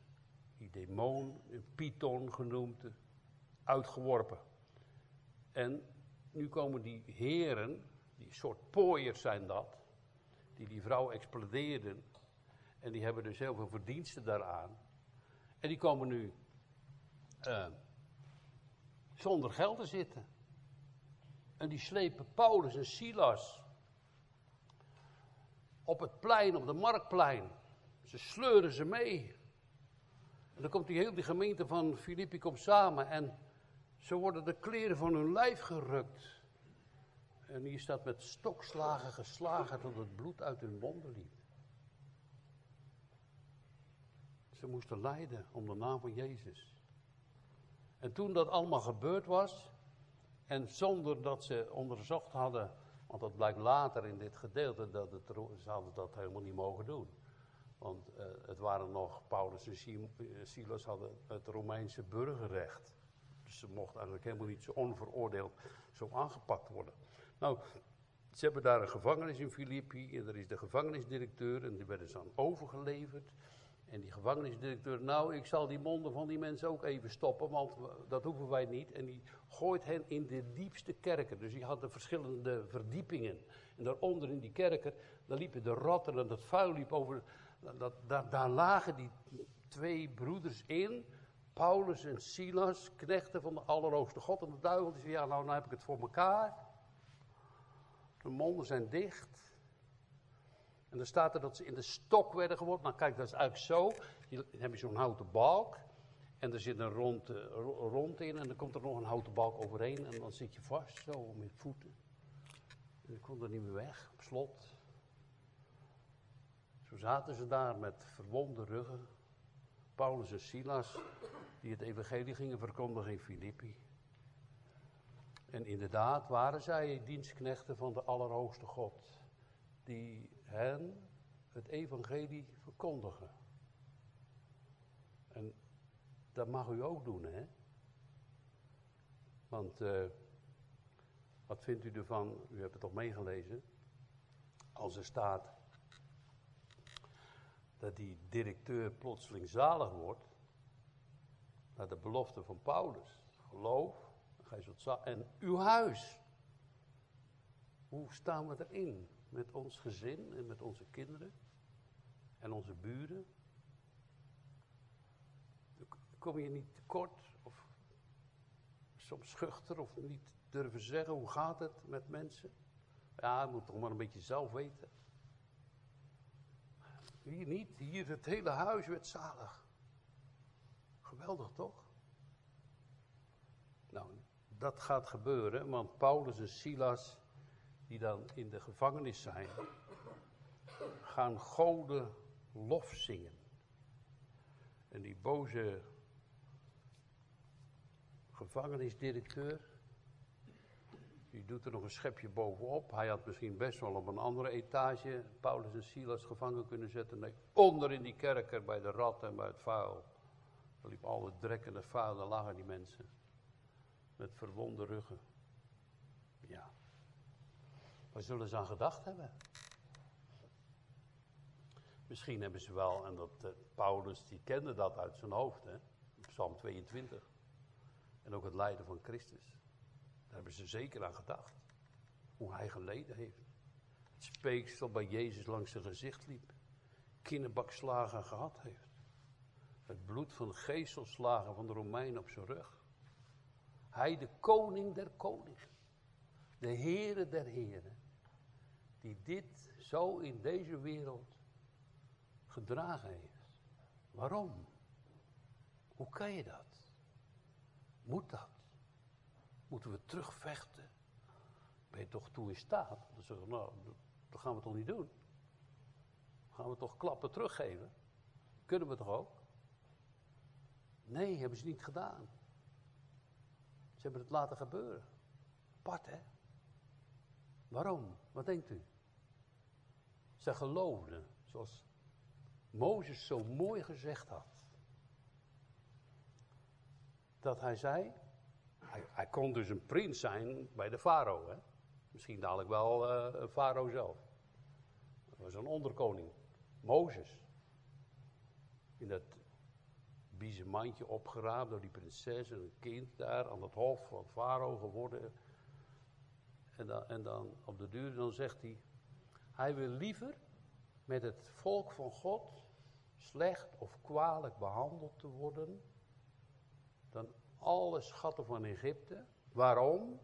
die 0.56 0.70
demon, 0.70 1.40
een 1.50 1.64
python 1.75 2.32
genoemd, 2.32 2.84
uitgeworpen. 3.64 4.38
En 5.52 5.82
nu 6.32 6.49
komen 6.49 6.82
die 6.82 7.02
heren, 7.06 7.90
die 8.16 8.32
soort 8.32 8.70
pooiers 8.70 9.20
zijn 9.20 9.47
dat, 9.47 9.78
die 10.54 10.68
die 10.68 10.82
vrouw 10.82 11.10
explodeerden. 11.10 12.04
En 12.80 12.92
die 12.92 13.02
hebben 13.02 13.23
dus 13.23 13.38
heel 13.38 13.54
veel 13.54 13.68
verdiensten 13.68 14.25
daaraan. 14.25 14.76
En 15.60 15.68
die 15.68 15.78
komen 15.78 16.08
nu 16.08 16.32
uh, 17.47 17.66
zonder 19.14 19.50
geld 19.50 19.78
te 19.78 19.86
zitten. 19.86 20.26
En 21.56 21.68
die 21.68 21.78
slepen 21.78 22.26
Paulus 22.34 22.76
en 22.76 22.86
Silas 22.86 23.62
op 25.84 26.00
het 26.00 26.20
plein, 26.20 26.56
op 26.56 26.66
de 26.66 26.73
marktplein. 26.73 27.50
Ze 28.04 28.19
sleuren 28.19 28.73
ze 28.73 28.84
mee. 28.84 29.36
En 30.54 30.62
dan 30.62 30.71
komt 30.71 30.86
die 30.86 30.99
hele 30.99 31.23
gemeente 31.23 31.67
van 31.67 31.97
Filippi 31.97 32.38
komt 32.38 32.58
samen 32.58 33.08
en 33.08 33.38
ze 33.99 34.14
worden 34.14 34.45
de 34.45 34.58
kleren 34.58 34.97
van 34.97 35.14
hun 35.14 35.32
lijf 35.32 35.60
gerukt. 35.60 36.43
En 37.47 37.62
hier 37.62 37.80
staat 37.80 38.04
met 38.04 38.23
stokslagen 38.23 39.12
geslagen 39.12 39.80
tot 39.80 39.97
het 39.97 40.17
bloed 40.17 40.43
uit 40.43 40.60
hun 40.60 40.78
monden 40.78 41.12
liep. 41.12 41.32
Ze 44.50 44.67
moesten 44.67 45.00
lijden 45.00 45.47
om 45.52 45.67
de 45.67 45.75
naam 45.75 46.00
van 46.00 46.14
Jezus. 46.14 46.75
En 47.99 48.12
toen 48.12 48.32
dat 48.32 48.49
allemaal 48.49 48.80
gebeurd 48.80 49.26
was, 49.26 49.71
en 50.47 50.69
zonder 50.69 51.23
dat 51.23 51.45
ze 51.45 51.69
onderzocht 51.71 52.32
hadden, 52.32 52.75
want 53.06 53.21
dat 53.21 53.36
blijkt 53.36 53.58
later 53.58 54.06
in 54.06 54.19
dit 54.19 54.36
gedeelte, 54.36 54.90
dat 54.90 55.10
het, 55.12 55.26
ze 55.62 55.71
hadden 55.71 55.95
dat 55.95 56.14
helemaal 56.14 56.43
niet 56.43 56.54
mogen 56.54 56.86
doen. 56.86 57.08
Want 57.84 58.10
uh, 58.18 58.25
het 58.47 58.58
waren 58.58 58.90
nog, 58.90 59.23
Paulus 59.28 59.66
en 59.66 60.10
eh, 60.16 60.26
Silas 60.42 60.84
hadden 60.84 61.10
het 61.26 61.47
Romeinse 61.47 62.02
burgerrecht. 62.02 62.94
Dus 63.44 63.58
ze 63.58 63.68
mochten 63.68 63.94
eigenlijk 63.94 64.25
helemaal 64.25 64.47
niet 64.47 64.62
zo 64.62 64.70
onveroordeeld 64.70 65.52
zo 65.92 66.08
aangepakt 66.12 66.68
worden. 66.68 66.94
Nou, 67.38 67.58
ze 68.32 68.44
hebben 68.44 68.62
daar 68.62 68.82
een 68.82 68.88
gevangenis 68.88 69.38
in 69.38 69.50
Filippi 69.50 70.16
en 70.16 70.26
er 70.26 70.36
is 70.36 70.47
de 70.47 70.58
gevangenisdirecteur 70.58 71.64
en 71.64 71.75
die 71.75 71.84
werden 71.84 72.08
ze 72.08 72.18
aan 72.18 72.30
overgeleverd. 72.34 73.32
En 73.88 74.00
die 74.00 74.12
gevangenisdirecteur, 74.12 75.02
nou, 75.02 75.36
ik 75.36 75.47
zal 75.47 75.66
die 75.66 75.78
monden 75.78 76.12
van 76.12 76.26
die 76.26 76.38
mensen 76.38 76.68
ook 76.68 76.84
even 76.84 77.10
stoppen, 77.10 77.50
want 77.50 77.73
dat 78.08 78.25
hoeven 78.25 78.49
wij 78.49 78.64
niet. 78.64 78.92
En 78.92 79.04
die 79.04 79.23
gooit 79.49 79.84
hen 79.84 80.04
in 80.06 80.26
de 80.26 80.52
diepste 80.52 80.92
kerken. 80.92 81.38
Dus 81.38 81.52
die 81.52 81.64
hadden 81.64 81.90
verschillende 81.90 82.64
verdiepingen. 82.66 83.38
En 83.76 83.84
daaronder 83.84 84.30
in 84.30 84.38
die 84.38 84.52
kerken, 84.52 84.94
daar 85.26 85.38
liepen 85.38 85.62
de 85.62 85.70
rotten 85.70 86.18
en 86.18 86.26
dat 86.26 86.44
vuil 86.44 86.73
liep 86.73 86.92
over. 86.92 87.23
Dat, 87.72 87.94
daar, 88.30 88.48
lagen 88.48 88.96
die 88.96 89.10
twee 89.68 90.08
broeders 90.08 90.64
in, 90.66 91.06
Paulus 91.52 92.04
en 92.04 92.22
Silas, 92.22 92.90
knechten 92.96 93.42
van 93.42 93.54
de 93.54 93.60
Allerhoogste 93.60 94.20
God. 94.20 94.42
En 94.42 94.50
de 94.50 94.58
duivel 94.58 94.92
die 94.92 95.00
zei, 95.00 95.12
ja, 95.12 95.26
nou, 95.26 95.44
nou 95.44 95.54
heb 95.54 95.64
ik 95.64 95.70
het 95.70 95.82
voor 95.82 96.00
elkaar. 96.00 96.54
De 98.22 98.28
monden 98.28 98.66
zijn 98.66 98.88
dicht. 98.88 99.52
En 100.88 100.96
dan 100.96 101.06
staat 101.06 101.34
er 101.34 101.40
dat 101.40 101.56
ze 101.56 101.64
in 101.64 101.74
de 101.74 101.82
stok 101.82 102.32
werden 102.32 102.56
geworpen. 102.56 102.84
Nou 102.84 102.96
kijk, 102.96 103.16
dat 103.16 103.26
is 103.26 103.32
eigenlijk 103.32 103.64
zo. 103.64 103.92
Dan 104.30 104.44
heb 104.60 104.72
je 104.72 104.78
zo'n 104.78 104.96
houten 104.96 105.30
balk. 105.30 105.78
En 106.38 106.52
er 106.52 106.60
zit 106.60 106.78
een 106.78 106.90
rond, 106.90 107.30
uh, 107.30 107.36
rond 107.78 108.20
in. 108.20 108.38
En 108.38 108.46
dan 108.46 108.56
komt 108.56 108.74
er 108.74 108.80
nog 108.80 108.96
een 108.96 109.04
houten 109.04 109.32
balk 109.32 109.64
overheen. 109.64 110.06
En 110.06 110.18
dan 110.18 110.32
zit 110.32 110.54
je 110.54 110.62
vast, 110.62 111.02
zo, 111.02 111.32
met 111.32 111.52
voeten. 111.54 111.94
En 113.06 113.12
dan 113.12 113.20
kon 113.20 113.42
er 113.42 113.48
niet 113.48 113.62
meer 113.62 113.72
weg, 113.72 114.10
op 114.12 114.22
slot. 114.22 114.74
Zaten 116.95 117.35
ze 117.35 117.47
daar 117.47 117.78
met 117.78 118.04
verwonde 118.04 118.65
ruggen. 118.65 119.07
Paulus 119.95 120.33
en 120.33 120.41
Silas, 120.41 120.99
die 121.61 121.71
het 121.71 121.80
evangelie 121.80 122.35
gingen 122.35 122.59
verkondigen 122.59 123.13
in 123.13 123.21
Filippi. 123.21 123.76
En 125.50 125.67
inderdaad 125.67 126.28
waren 126.28 126.63
zij 126.63 127.02
dienstknechten 127.04 127.76
van 127.76 127.93
de 127.93 128.02
Allerhoogste 128.02 128.67
God, 128.67 129.21
die 129.83 130.28
hen 130.43 131.09
het 131.52 131.69
evangelie 131.69 132.47
verkondigen. 132.63 133.30
En 135.28 135.54
dat 136.33 136.49
mag 136.49 136.69
u 136.69 136.83
ook 136.83 137.04
doen, 137.04 137.25
hè? 137.25 137.47
Want 139.49 139.80
uh, 139.80 140.04
wat 141.47 141.63
vindt 141.63 141.85
u 141.85 141.91
ervan? 141.91 142.47
U 142.50 142.61
hebt 142.61 142.73
het 142.73 142.80
toch 142.80 142.93
meegelezen? 142.93 143.63
Als 144.73 144.97
er 144.97 145.04
staat 145.04 145.52
dat 147.84 147.97
die 147.97 148.18
directeur 148.28 148.90
plotseling 148.90 149.49
zalig 149.49 149.92
wordt, 149.92 150.28
naar 151.75 151.88
de 151.88 151.97
belofte 151.97 152.42
van 152.42 152.62
Paulus. 152.62 153.23
Geloof, 153.49 154.12
en 155.04 155.26
uw 155.38 155.56
huis. 155.56 156.20
Hoe 157.88 158.12
staan 158.12 158.49
we 158.49 158.66
erin? 158.68 159.08
Met 159.28 159.52
ons 159.52 159.76
gezin 159.76 160.34
en 160.34 160.47
met 160.47 160.62
onze 160.62 160.84
kinderen 160.90 161.32
en 162.38 162.52
onze 162.52 162.75
buren? 162.75 163.26
Kom 166.18 166.38
je 166.38 166.49
niet 166.49 166.75
tekort 166.75 167.36
of 167.42 167.68
soms 168.97 169.30
schuchter 169.30 169.78
of 169.78 169.97
niet 169.97 170.23
durven 170.50 170.80
zeggen, 170.80 171.12
hoe 171.12 171.28
gaat 171.28 171.58
het 171.58 171.86
met 171.86 172.08
mensen? 172.08 172.50
Ja, 173.16 173.42
je 173.42 173.50
moet 173.50 173.66
toch 173.66 173.80
maar 173.80 173.90
een 173.90 173.97
beetje 173.97 174.20
zelf 174.20 174.52
weten. 174.52 174.90
Hier 177.25 177.47
niet, 177.47 177.78
hier 177.78 178.08
het 178.08 178.25
hele 178.25 178.50
huis 178.50 178.87
werd 178.87 179.06
zalig. 179.06 179.65
Geweldig 181.00 181.50
toch? 181.54 181.84
Nou, 183.91 184.10
dat 184.49 184.80
gaat 184.80 185.06
gebeuren, 185.06 185.69
want 185.69 185.99
Paulus 185.99 186.39
en 186.39 186.49
Silas, 186.49 187.19
die 187.87 187.99
dan 187.99 188.30
in 188.34 188.50
de 188.50 188.60
gevangenis 188.60 189.23
zijn, 189.23 189.49
gaan 191.00 191.41
goden 191.41 192.15
lof 192.52 192.93
zingen. 192.95 193.39
En 194.89 195.02
die 195.02 195.17
boze 195.17 195.82
gevangenisdirecteur, 198.30 199.74
die 201.34 201.44
doet 201.44 201.64
er 201.64 201.73
nog 201.73 201.82
een 201.82 201.90
schepje 201.90 202.28
bovenop. 202.28 202.90
Hij 202.90 203.08
had 203.08 203.26
misschien 203.26 203.56
best 203.56 203.80
wel 203.80 203.94
op 203.94 204.06
een 204.06 204.18
andere 204.18 204.50
etage 204.50 205.25
Paulus 205.40 205.75
en 205.75 205.82
Silas 205.82 206.25
gevangen 206.25 206.66
kunnen 206.66 206.90
zetten. 206.90 207.18
Nee, 207.18 207.32
onder 207.52 207.92
in 207.92 208.02
die 208.02 208.16
kerker 208.16 208.64
bij 208.64 208.80
de 208.80 208.90
rat 208.90 209.23
en 209.23 209.36
bij 209.36 209.47
het 209.47 209.60
vuil. 209.60 210.04
Er 210.82 210.88
liep 210.88 211.04
alle 211.04 211.32
drek 211.38 211.66
en 211.66 211.75
het 211.75 211.86
vuil, 211.86 212.16
daar 212.16 212.26
lagen 212.26 212.54
die 212.54 212.64
mensen. 212.64 213.08
Met 214.16 214.34
verwonde 214.34 214.84
ruggen. 214.84 215.18
Ja. 216.40 216.70
Waar 218.12 218.23
zullen 218.23 218.49
ze 218.49 218.56
aan 218.56 218.66
gedacht 218.66 219.04
hebben? 219.04 219.30
Misschien 222.06 222.42
hebben 222.42 222.60
ze 222.60 222.73
wel, 222.73 223.06
en 223.06 223.14
dat 223.14 223.44
uh, 223.44 223.50
Paulus 223.75 224.25
die 224.25 224.40
kende 224.44 224.75
dat 224.75 224.99
uit 224.99 225.18
zijn 225.18 225.32
hoofd, 225.32 225.64
hè? 225.64 225.78
Psalm 226.20 226.56
22. 226.56 227.30
En 228.23 228.34
ook 228.34 228.44
het 228.44 228.54
lijden 228.54 228.86
van 228.86 228.99
Christus. 229.02 229.63
Daar 230.34 230.42
hebben 230.42 230.60
ze 230.62 230.68
zeker 230.68 231.04
aan 231.04 231.14
gedacht. 231.14 231.54
Hoe 232.36 232.54
hij 232.54 232.68
geleden 232.68 233.16
heeft. 233.16 233.47
Het 234.14 234.25
speeksel 234.25 234.90
bij 234.90 235.06
Jezus 235.06 235.47
langs 235.47 235.70
zijn 235.70 235.84
gezicht 235.84 236.26
liep. 236.26 236.52
Kinnebakslagen 237.23 238.25
gehad 238.25 238.60
heeft. 238.60 238.88
Het 239.86 240.06
bloed 240.06 240.32
van 240.32 240.54
geestelslagen 240.54 241.54
van 241.54 241.66
de 241.66 241.73
Romeinen 241.73 242.20
op 242.20 242.30
zijn 242.30 242.47
rug. 242.47 242.84
Hij 243.88 244.16
de 244.16 244.28
koning 244.40 244.94
der 244.94 245.10
koningen. 245.10 245.68
De 246.58 246.76
Heere 246.76 247.28
der 247.28 247.44
heren. 247.44 247.97
Die 249.00 249.20
dit 249.23 249.75
zo 249.78 250.18
in 250.18 250.40
deze 250.40 250.78
wereld 250.78 251.36
gedragen 252.47 253.08
heeft. 253.08 253.52
Waarom? 254.10 254.66
Hoe 255.88 256.08
kan 256.08 256.32
je 256.32 256.44
dat? 256.44 256.88
Moet 258.02 258.30
dat? 258.30 258.53
Moeten 259.75 259.93
we 259.93 260.04
terugvechten? 260.04 260.91
Ben 261.91 262.00
je 262.00 262.08
toch 262.08 262.30
toe 262.30 262.49
in 262.49 262.56
staat? 262.56 262.89
Dan 263.15 263.23
zeggen 263.23 263.47
we, 263.47 263.52
nou, 263.52 263.73
dat 264.28 264.41
gaan 264.41 264.54
we 264.54 264.60
toch 264.60 264.75
niet 264.75 264.87
doen? 264.87 265.10
Gaan 266.50 266.71
we 266.71 266.76
toch 266.76 266.97
klappen 266.97 267.30
teruggeven? 267.30 267.93
Kunnen 268.67 268.89
we 268.89 268.97
toch 268.97 269.08
ook? 269.08 269.43
Nee, 271.04 271.39
hebben 271.39 271.58
ze 271.58 271.65
niet 271.65 271.84
gedaan. 271.84 272.28
Ze 273.95 274.02
hebben 274.02 274.21
het 274.21 274.30
laten 274.30 274.56
gebeuren. 274.56 275.08
Apart, 275.78 276.06
hè? 276.06 276.19
Waarom? 277.69 278.17
Wat 278.32 278.47
denkt 278.47 278.71
u? 278.71 278.84
Ze 280.37 280.54
geloofden, 280.54 281.26
zoals 281.45 281.84
Mozes 282.71 283.26
zo 283.26 283.45
mooi 283.45 283.82
gezegd 283.82 284.28
had. 284.28 284.47
Dat 287.41 287.60
hij 287.60 287.76
zei, 287.76 288.13
hij, 288.84 289.04
hij 289.10 289.26
kon 289.26 289.52
dus 289.52 289.68
een 289.68 289.86
prins 289.86 290.20
zijn 290.20 290.68
bij 290.73 290.88
de 290.88 290.99
farao. 290.99 291.62
Misschien 292.10 292.40
dadelijk 292.40 292.68
wel 292.68 293.08
uh, 293.08 293.47
farao 293.49 293.88
zelf. 293.88 294.16
Dat 295.30 295.38
was 295.38 295.54
een 295.54 295.66
onderkoning. 295.66 296.28
Mozes. 296.80 297.44
In 298.99 299.08
dat 299.08 299.23
biezenmandje 300.30 301.08
opgeraapt 301.08 301.70
door 301.70 301.80
die 301.80 301.90
prinses 301.90 302.50
en 302.50 302.58
een 302.58 302.75
kind 302.78 303.16
daar 303.16 303.50
aan 303.50 303.62
het 303.62 303.75
hof 303.75 304.08
van 304.08 304.25
farao 304.25 304.76
geworden. 304.76 305.32
En 306.76 306.86
dan, 306.86 307.08
en 307.08 307.23
dan 307.23 307.54
op 307.64 307.78
de 307.78 307.88
duur 307.88 308.14
dan 308.14 308.32
zegt 308.32 308.60
hij, 308.62 308.80
hij 309.50 309.75
wil 309.75 309.88
liever 309.88 310.38
met 311.04 311.23
het 311.23 311.50
volk 311.54 311.92
van 311.92 312.10
God 312.10 312.62
slecht 313.16 313.78
of 313.78 313.99
kwalijk 314.02 314.58
behandeld 314.58 315.18
te 315.18 315.28
worden 315.28 315.82
dan 317.14 317.26
alle 317.64 318.00
schatten 318.00 318.44
van 318.44 318.64
Egypte. 318.64 319.26
Waarom? 319.52 320.20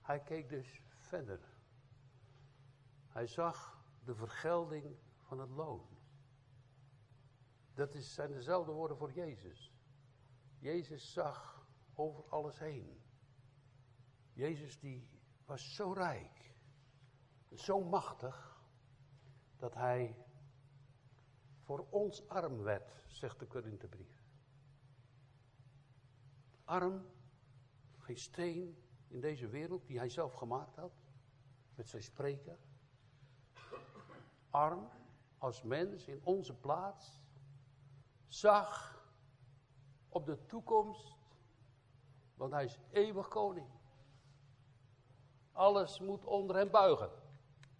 Hij 0.00 0.20
keek 0.20 0.48
dus 0.48 0.82
verder. 0.86 1.40
Hij 3.08 3.26
zag 3.26 3.84
de 4.04 4.14
vergelding 4.14 4.96
van 5.20 5.38
het 5.40 5.50
loon. 5.50 5.86
Dat 7.74 7.94
is, 7.94 8.14
zijn 8.14 8.32
dezelfde 8.32 8.72
woorden 8.72 8.96
voor 8.96 9.12
Jezus. 9.12 9.72
Jezus 10.58 11.12
zag 11.12 11.66
over 11.94 12.24
alles 12.28 12.58
heen. 12.58 13.02
Jezus 14.32 14.78
die 14.78 15.08
was 15.44 15.74
zo 15.74 15.92
rijk, 15.92 16.54
zo 17.54 17.80
machtig, 17.80 18.62
dat 19.56 19.74
hij 19.74 20.16
voor 21.60 21.86
ons 21.90 22.28
arm 22.28 22.62
werd, 22.62 23.04
zegt 23.06 23.38
de 23.38 23.46
Korinthebrief. 23.46 24.13
Arm, 26.64 27.06
geen 27.98 28.18
steen 28.18 28.84
in 29.08 29.20
deze 29.20 29.48
wereld 29.48 29.86
die 29.86 29.98
hij 29.98 30.08
zelf 30.08 30.32
gemaakt 30.32 30.76
had, 30.76 30.92
met 31.74 31.88
zijn 31.88 32.02
spreken. 32.02 32.58
Arm 34.50 34.88
als 35.38 35.62
mens 35.62 36.06
in 36.06 36.20
onze 36.22 36.54
plaats, 36.54 37.18
zag 38.26 39.02
op 40.08 40.26
de 40.26 40.46
toekomst, 40.46 41.16
want 42.34 42.52
hij 42.52 42.64
is 42.64 42.78
eeuwig 42.90 43.28
koning. 43.28 43.66
Alles 45.52 46.00
moet 46.00 46.24
onder 46.24 46.56
hem 46.56 46.70
buigen. 46.70 47.10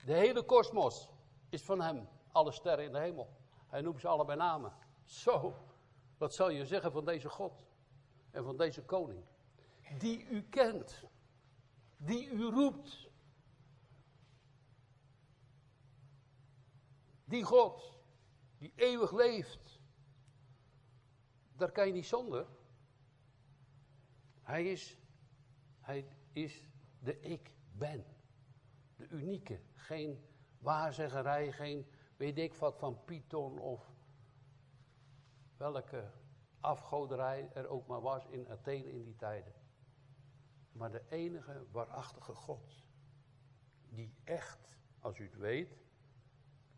De 0.05 0.12
hele 0.12 0.42
kosmos 0.42 1.09
is 1.49 1.62
van 1.62 1.81
hem, 1.81 2.09
alle 2.33 2.53
sterren 2.53 2.85
in 2.85 2.92
de 2.92 2.99
hemel. 2.99 3.29
Hij 3.66 3.81
noemt 3.81 4.01
ze 4.01 4.09
allebei 4.09 4.38
namen. 4.38 4.73
Zo, 5.05 5.55
wat 6.18 6.35
zal 6.35 6.49
je 6.49 6.66
zeggen 6.66 6.92
van 6.92 7.05
deze 7.05 7.29
God 7.29 7.53
en 8.35 8.44
van 8.44 8.57
deze 8.57 8.83
koning? 8.83 9.25
Die 9.99 10.29
u 10.29 10.42
kent, 10.42 11.05
die 11.97 12.31
u 12.31 12.42
roept. 12.42 13.09
Die 17.25 17.42
God, 17.42 17.99
die 18.59 18.73
eeuwig 18.77 19.12
leeft. 19.12 19.81
Daar 21.57 21.73
kan 21.73 21.87
je 21.87 21.92
niet 21.92 22.07
zonder. 22.07 22.47
Hij 24.42 24.70
is, 24.70 24.99
hij 25.81 26.09
is 26.33 26.68
de 26.99 27.20
ik 27.20 27.55
ben. 27.73 28.05
De 28.97 29.09
unieke. 29.09 29.61
Geen 29.73 30.25
waarzeggerij, 30.59 31.53
geen 31.53 31.87
weet 32.16 32.38
ik 32.38 32.55
wat 32.55 32.79
van 32.79 33.05
Python 33.05 33.59
of 33.59 33.92
welke 35.57 36.12
afgoderij 36.64 37.50
er 37.53 37.68
ook 37.68 37.87
maar 37.87 38.00
was 38.00 38.27
in 38.27 38.48
Athene 38.48 38.92
in 38.92 39.05
die 39.05 39.16
tijden. 39.16 39.53
Maar 40.72 40.90
de 40.90 41.03
enige 41.09 41.66
waarachtige 41.70 42.35
God, 42.35 42.85
die 43.88 44.14
echt, 44.24 44.79
als 45.00 45.18
u 45.18 45.24
het 45.24 45.37
weet, 45.37 45.77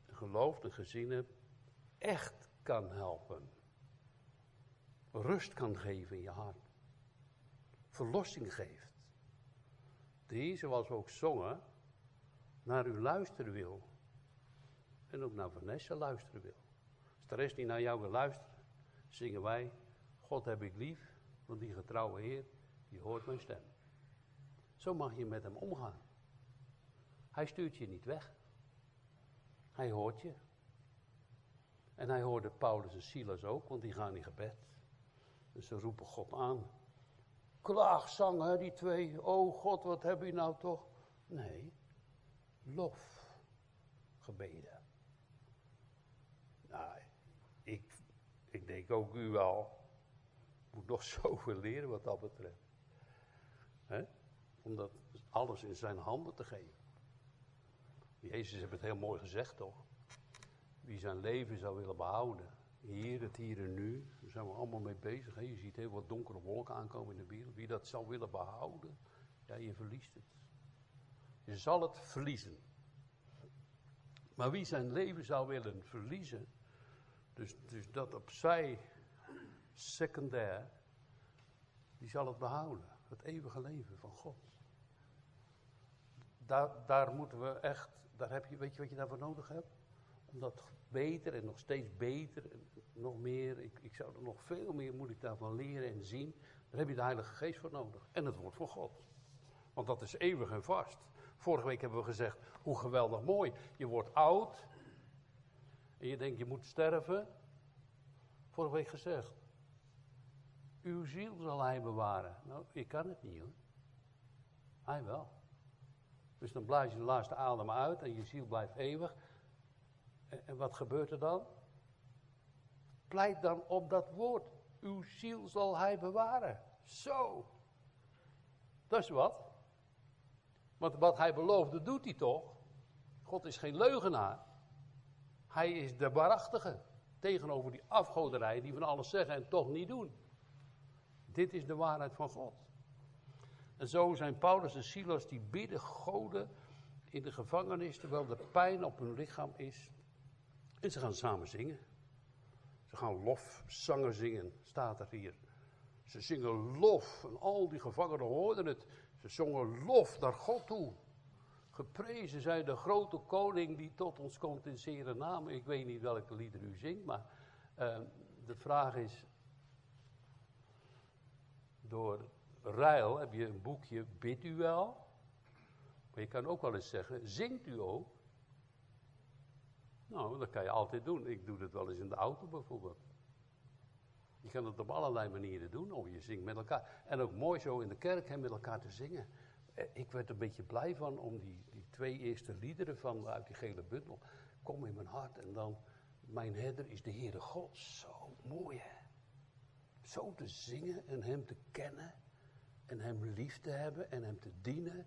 gelooft 0.06 0.64
en 0.64 0.72
gezien 0.72 1.10
hebt, 1.10 1.32
echt 1.98 2.50
kan 2.62 2.90
helpen. 2.90 3.50
Rust 5.12 5.52
kan 5.52 5.76
geven 5.76 6.16
in 6.16 6.22
je 6.22 6.30
hart. 6.30 6.70
Verlossing 7.88 8.54
geeft. 8.54 8.94
Die, 10.26 10.56
zoals 10.56 10.90
ook 10.90 11.10
zongen, 11.10 11.60
naar 12.62 12.86
u 12.86 13.00
luisteren 13.00 13.52
wil 13.52 13.82
en 15.06 15.22
ook 15.22 15.34
naar 15.34 15.50
Vanessa 15.50 15.94
luisteren 15.94 16.42
wil. 16.42 16.56
Als 17.16 17.26
de 17.26 17.34
rest 17.34 17.56
niet 17.56 17.66
naar 17.66 17.80
jou 17.80 18.00
wil 18.00 18.10
luisteren, 18.10 18.55
zingen 19.08 19.42
wij, 19.42 19.72
God 20.20 20.44
heb 20.44 20.62
ik 20.62 20.76
lief, 20.76 21.16
want 21.46 21.60
die 21.60 21.72
getrouwe 21.72 22.20
Heer, 22.20 22.44
die 22.88 23.00
hoort 23.00 23.26
mijn 23.26 23.40
stem. 23.40 23.62
Zo 24.76 24.94
mag 24.94 25.16
je 25.16 25.26
met 25.26 25.42
hem 25.42 25.56
omgaan. 25.56 26.00
Hij 27.30 27.46
stuurt 27.46 27.76
je 27.76 27.88
niet 27.88 28.04
weg. 28.04 28.34
Hij 29.72 29.90
hoort 29.90 30.20
je. 30.20 30.34
En 31.94 32.08
hij 32.08 32.22
hoorde 32.22 32.50
Paulus 32.50 32.94
en 32.94 33.02
Silas 33.02 33.44
ook, 33.44 33.68
want 33.68 33.82
die 33.82 33.92
gaan 33.92 34.16
in 34.16 34.22
gebed. 34.22 34.56
Dus 35.52 35.66
ze 35.66 35.74
roepen 35.74 36.06
God 36.06 36.32
aan. 36.32 36.70
Klaagzang, 37.62 38.42
hè, 38.42 38.58
die 38.58 38.72
twee. 38.72 39.22
Oh 39.22 39.58
God, 39.58 39.82
wat 39.82 40.02
heb 40.02 40.22
je 40.22 40.32
nou 40.32 40.56
toch? 40.58 40.88
Nee, 41.26 41.72
lof 42.62 43.26
gebeden. 44.18 44.82
Nou, 46.68 46.98
ik, 47.62 47.94
ik 48.66 48.74
denk 48.74 48.90
ook 48.90 49.14
u 49.14 49.28
wel. 49.28 49.78
Moet 50.70 50.86
nog 50.86 51.02
zoveel 51.22 51.54
leren 51.54 51.88
wat 51.88 52.04
dat 52.04 52.20
betreft. 52.20 52.64
He? 53.86 54.04
Om 54.62 54.76
dat 54.76 54.92
alles 55.28 55.62
in 55.62 55.76
zijn 55.76 55.98
handen 55.98 56.34
te 56.34 56.44
geven. 56.44 56.74
Jezus 58.20 58.60
heeft 58.60 58.72
het 58.72 58.82
heel 58.82 58.96
mooi 58.96 59.20
gezegd 59.20 59.56
toch? 59.56 59.84
Wie 60.80 60.98
zijn 60.98 61.20
leven 61.20 61.58
zou 61.58 61.76
willen 61.76 61.96
behouden. 61.96 62.48
Hier, 62.80 63.20
het 63.20 63.36
hier 63.36 63.58
en 63.58 63.74
nu. 63.74 64.06
Daar 64.20 64.30
zijn 64.30 64.46
we 64.46 64.52
allemaal 64.52 64.80
mee 64.80 64.94
bezig. 64.94 65.34
Hè? 65.34 65.40
Je 65.40 65.56
ziet 65.56 65.76
heel 65.76 65.90
wat 65.90 66.08
donkere 66.08 66.40
wolken 66.40 66.74
aankomen 66.74 67.16
in 67.16 67.22
de 67.22 67.26
wereld. 67.26 67.54
Wie 67.54 67.66
dat 67.66 67.86
zou 67.86 68.06
willen 68.08 68.30
behouden, 68.30 68.98
ja, 69.46 69.54
je 69.54 69.74
verliest 69.74 70.14
het. 70.14 70.24
Je 71.44 71.56
zal 71.56 71.82
het 71.82 71.98
verliezen. 71.98 72.58
Maar 74.34 74.50
wie 74.50 74.64
zijn 74.64 74.92
leven 74.92 75.24
zou 75.24 75.46
willen 75.46 75.84
verliezen, 75.84 76.46
dus, 77.36 77.56
dus 77.68 77.90
dat 77.92 78.14
opzij 78.14 78.80
secundair, 79.74 80.70
die 81.98 82.08
zal 82.08 82.26
het 82.26 82.38
behouden. 82.38 82.88
Het 83.08 83.22
eeuwige 83.22 83.60
leven 83.60 83.98
van 83.98 84.10
God. 84.10 84.36
Daar, 86.38 86.86
daar 86.86 87.12
moeten 87.12 87.40
we 87.40 87.48
echt, 87.48 87.88
daar 88.16 88.30
heb 88.30 88.46
je, 88.46 88.56
weet 88.56 88.74
je 88.74 88.80
wat 88.80 88.90
je 88.90 88.96
daarvoor 88.96 89.18
nodig 89.18 89.48
hebt? 89.48 89.76
Om 90.24 90.38
dat 90.40 90.62
beter 90.88 91.34
en 91.34 91.44
nog 91.44 91.58
steeds 91.58 91.96
beter, 91.96 92.50
en 92.52 92.68
nog 92.92 93.18
meer, 93.18 93.58
ik, 93.58 93.78
ik 93.82 93.94
zou 93.94 94.16
er 94.16 94.22
nog 94.22 94.42
veel 94.42 94.72
meer 94.72 94.94
moet 94.94 95.10
ik 95.10 95.20
daarvan 95.20 95.54
leren 95.54 95.88
en 95.88 96.04
zien. 96.04 96.34
Daar 96.70 96.80
heb 96.80 96.88
je 96.88 96.94
de 96.94 97.02
Heilige 97.02 97.34
Geest 97.34 97.58
voor 97.58 97.70
nodig. 97.70 98.08
En 98.12 98.24
het 98.24 98.36
woord 98.36 98.54
van 98.54 98.68
God. 98.68 99.02
Want 99.74 99.86
dat 99.86 100.02
is 100.02 100.18
eeuwig 100.18 100.50
en 100.50 100.62
vast. 100.62 100.98
Vorige 101.36 101.66
week 101.66 101.80
hebben 101.80 101.98
we 101.98 102.04
gezegd, 102.04 102.38
hoe 102.62 102.78
geweldig 102.78 103.22
mooi. 103.22 103.52
Je 103.76 103.86
wordt 103.86 104.14
oud. 104.14 104.66
En 105.98 106.06
je 106.06 106.16
denkt, 106.16 106.38
je 106.38 106.44
moet 106.44 106.64
sterven. 106.64 107.28
Vorige 108.48 108.74
week 108.74 108.88
gezegd. 108.88 109.36
Uw 110.82 111.04
ziel 111.04 111.36
zal 111.36 111.62
hij 111.62 111.82
bewaren. 111.82 112.36
Nou, 112.44 112.64
ik 112.72 112.88
kan 112.88 113.08
het 113.08 113.22
niet 113.22 113.40
hoor. 113.40 113.52
Hij 114.82 115.04
wel. 115.04 115.28
Dus 116.38 116.52
dan 116.52 116.64
blaas 116.64 116.90
je 116.90 116.96
de 116.96 117.04
laatste 117.04 117.34
adem 117.34 117.70
uit 117.70 118.02
en 118.02 118.14
je 118.14 118.24
ziel 118.24 118.46
blijft 118.46 118.76
eeuwig. 118.76 119.14
En, 120.28 120.46
en 120.46 120.56
wat 120.56 120.74
gebeurt 120.74 121.10
er 121.10 121.18
dan? 121.18 121.46
Pleit 123.08 123.42
dan 123.42 123.62
op 123.62 123.90
dat 123.90 124.10
woord. 124.10 124.44
Uw 124.80 125.02
ziel 125.02 125.48
zal 125.48 125.78
hij 125.78 125.98
bewaren. 125.98 126.60
Zo. 126.84 127.46
Dat 128.88 129.00
is 129.00 129.08
wat. 129.08 129.44
Want 130.78 130.96
wat 130.96 131.16
hij 131.16 131.34
beloofde, 131.34 131.82
doet 131.82 132.04
hij 132.04 132.14
toch? 132.14 132.56
God 133.22 133.44
is 133.44 133.56
geen 133.56 133.76
leugenaar. 133.76 134.46
Hij 135.56 135.72
is 135.72 135.96
de 135.96 136.10
waarachtige. 136.10 136.80
Tegenover 137.18 137.70
die 137.70 137.82
afgoderij 137.88 138.60
die 138.60 138.72
van 138.72 138.82
alles 138.82 139.10
zeggen 139.10 139.34
en 139.34 139.48
toch 139.48 139.68
niet 139.68 139.88
doen. 139.88 140.14
Dit 141.32 141.54
is 141.54 141.66
de 141.66 141.74
waarheid 141.74 142.14
van 142.14 142.28
God. 142.28 142.54
En 143.76 143.88
zo 143.88 144.14
zijn 144.14 144.38
Paulus 144.38 144.74
en 144.74 144.84
Silas 144.84 145.28
die 145.28 145.40
bidden 145.40 145.80
goden 145.80 146.48
in 147.10 147.22
de 147.22 147.32
gevangenis 147.32 147.98
terwijl 147.98 148.26
de 148.26 148.36
pijn 148.36 148.84
op 148.84 148.98
hun 148.98 149.12
lichaam 149.12 149.52
is. 149.56 149.90
En 150.80 150.90
ze 150.90 151.00
gaan 151.00 151.14
samen 151.14 151.48
zingen. 151.48 151.78
Ze 152.86 152.96
gaan 152.96 153.22
lofzangen 153.22 154.14
zingen, 154.14 154.52
staat 154.62 155.00
er 155.00 155.08
hier. 155.10 155.38
Ze 156.04 156.20
zingen 156.20 156.78
lof 156.78 157.24
en 157.24 157.40
al 157.40 157.68
die 157.68 157.80
gevangenen 157.80 158.26
hoorden 158.26 158.66
het. 158.66 158.86
Ze 159.20 159.28
zongen 159.28 159.84
lof 159.84 160.20
naar 160.20 160.34
God 160.34 160.66
toe. 160.66 160.92
Geprezen 161.76 162.40
zij 162.40 162.64
de 162.64 162.76
grote 162.76 163.16
koning 163.16 163.76
die 163.76 163.94
tot 163.94 164.18
ons 164.18 164.38
komt 164.38 164.66
in 164.66 164.78
zere 164.78 165.14
naam. 165.14 165.48
Ik 165.48 165.64
weet 165.64 165.86
niet 165.86 166.00
welke 166.00 166.34
lieder 166.34 166.62
u 166.62 166.76
zingt, 166.76 167.04
maar 167.04 167.26
uh, 167.78 167.98
de 168.44 168.54
vraag 168.54 168.96
is... 168.96 169.24
Door 171.80 172.28
Ruil 172.62 173.18
heb 173.18 173.32
je 173.32 173.46
een 173.46 173.62
boekje 173.62 174.04
Bidt 174.18 174.44
u 174.44 174.56
wel? 174.56 175.06
Maar 176.10 176.20
je 176.20 176.26
kan 176.26 176.46
ook 176.46 176.62
wel 176.62 176.74
eens 176.74 176.88
zeggen, 176.88 177.28
zingt 177.28 177.66
u 177.66 177.80
ook? 177.80 178.08
Nou, 180.06 180.38
dat 180.38 180.50
kan 180.50 180.62
je 180.62 180.70
altijd 180.70 181.04
doen. 181.04 181.26
Ik 181.26 181.46
doe 181.46 181.60
het 181.60 181.72
wel 181.72 181.90
eens 181.90 181.98
in 181.98 182.08
de 182.08 182.14
auto 182.14 182.46
bijvoorbeeld. 182.46 182.98
Je 184.40 184.50
kan 184.50 184.64
het 184.64 184.78
op 184.78 184.90
allerlei 184.90 185.28
manieren 185.28 185.70
doen. 185.70 185.92
Of 185.92 186.08
je 186.08 186.20
zingt 186.20 186.44
met 186.44 186.56
elkaar. 186.56 187.02
En 187.06 187.20
ook 187.20 187.32
mooi 187.32 187.60
zo 187.60 187.80
in 187.80 187.88
de 187.88 187.96
kerk 187.96 188.28
hè, 188.28 188.36
met 188.36 188.50
elkaar 188.50 188.80
te 188.80 188.90
zingen. 188.90 189.28
Eh, 189.76 189.84
ik 189.92 190.12
werd 190.12 190.28
er 190.28 190.32
een 190.32 190.40
beetje 190.40 190.62
blij 190.62 190.96
van 190.96 191.18
om 191.18 191.38
die, 191.38 191.64
die 191.70 191.84
twee 191.90 192.18
eerste 192.18 192.54
liederen 192.54 192.98
van, 192.98 193.26
uit 193.26 193.46
die 193.46 193.56
gele 193.56 193.82
bundel. 193.82 194.18
Kom 194.62 194.86
in 194.86 194.94
mijn 194.94 195.06
hart. 195.06 195.38
En 195.38 195.52
dan, 195.52 195.78
mijn 196.20 196.54
herder 196.54 196.90
is 196.90 197.02
de 197.02 197.10
Heere 197.10 197.40
God. 197.40 197.76
Zo 197.76 198.36
mooi 198.42 198.78
hè. 198.78 198.96
Zo 200.02 200.34
te 200.34 200.48
zingen 200.48 201.06
en 201.06 201.22
hem 201.22 201.46
te 201.46 201.56
kennen. 201.70 202.14
En 202.86 203.00
hem 203.00 203.24
lief 203.24 203.60
te 203.60 203.70
hebben 203.70 204.10
en 204.10 204.22
hem 204.22 204.40
te 204.40 204.52
dienen. 204.60 205.06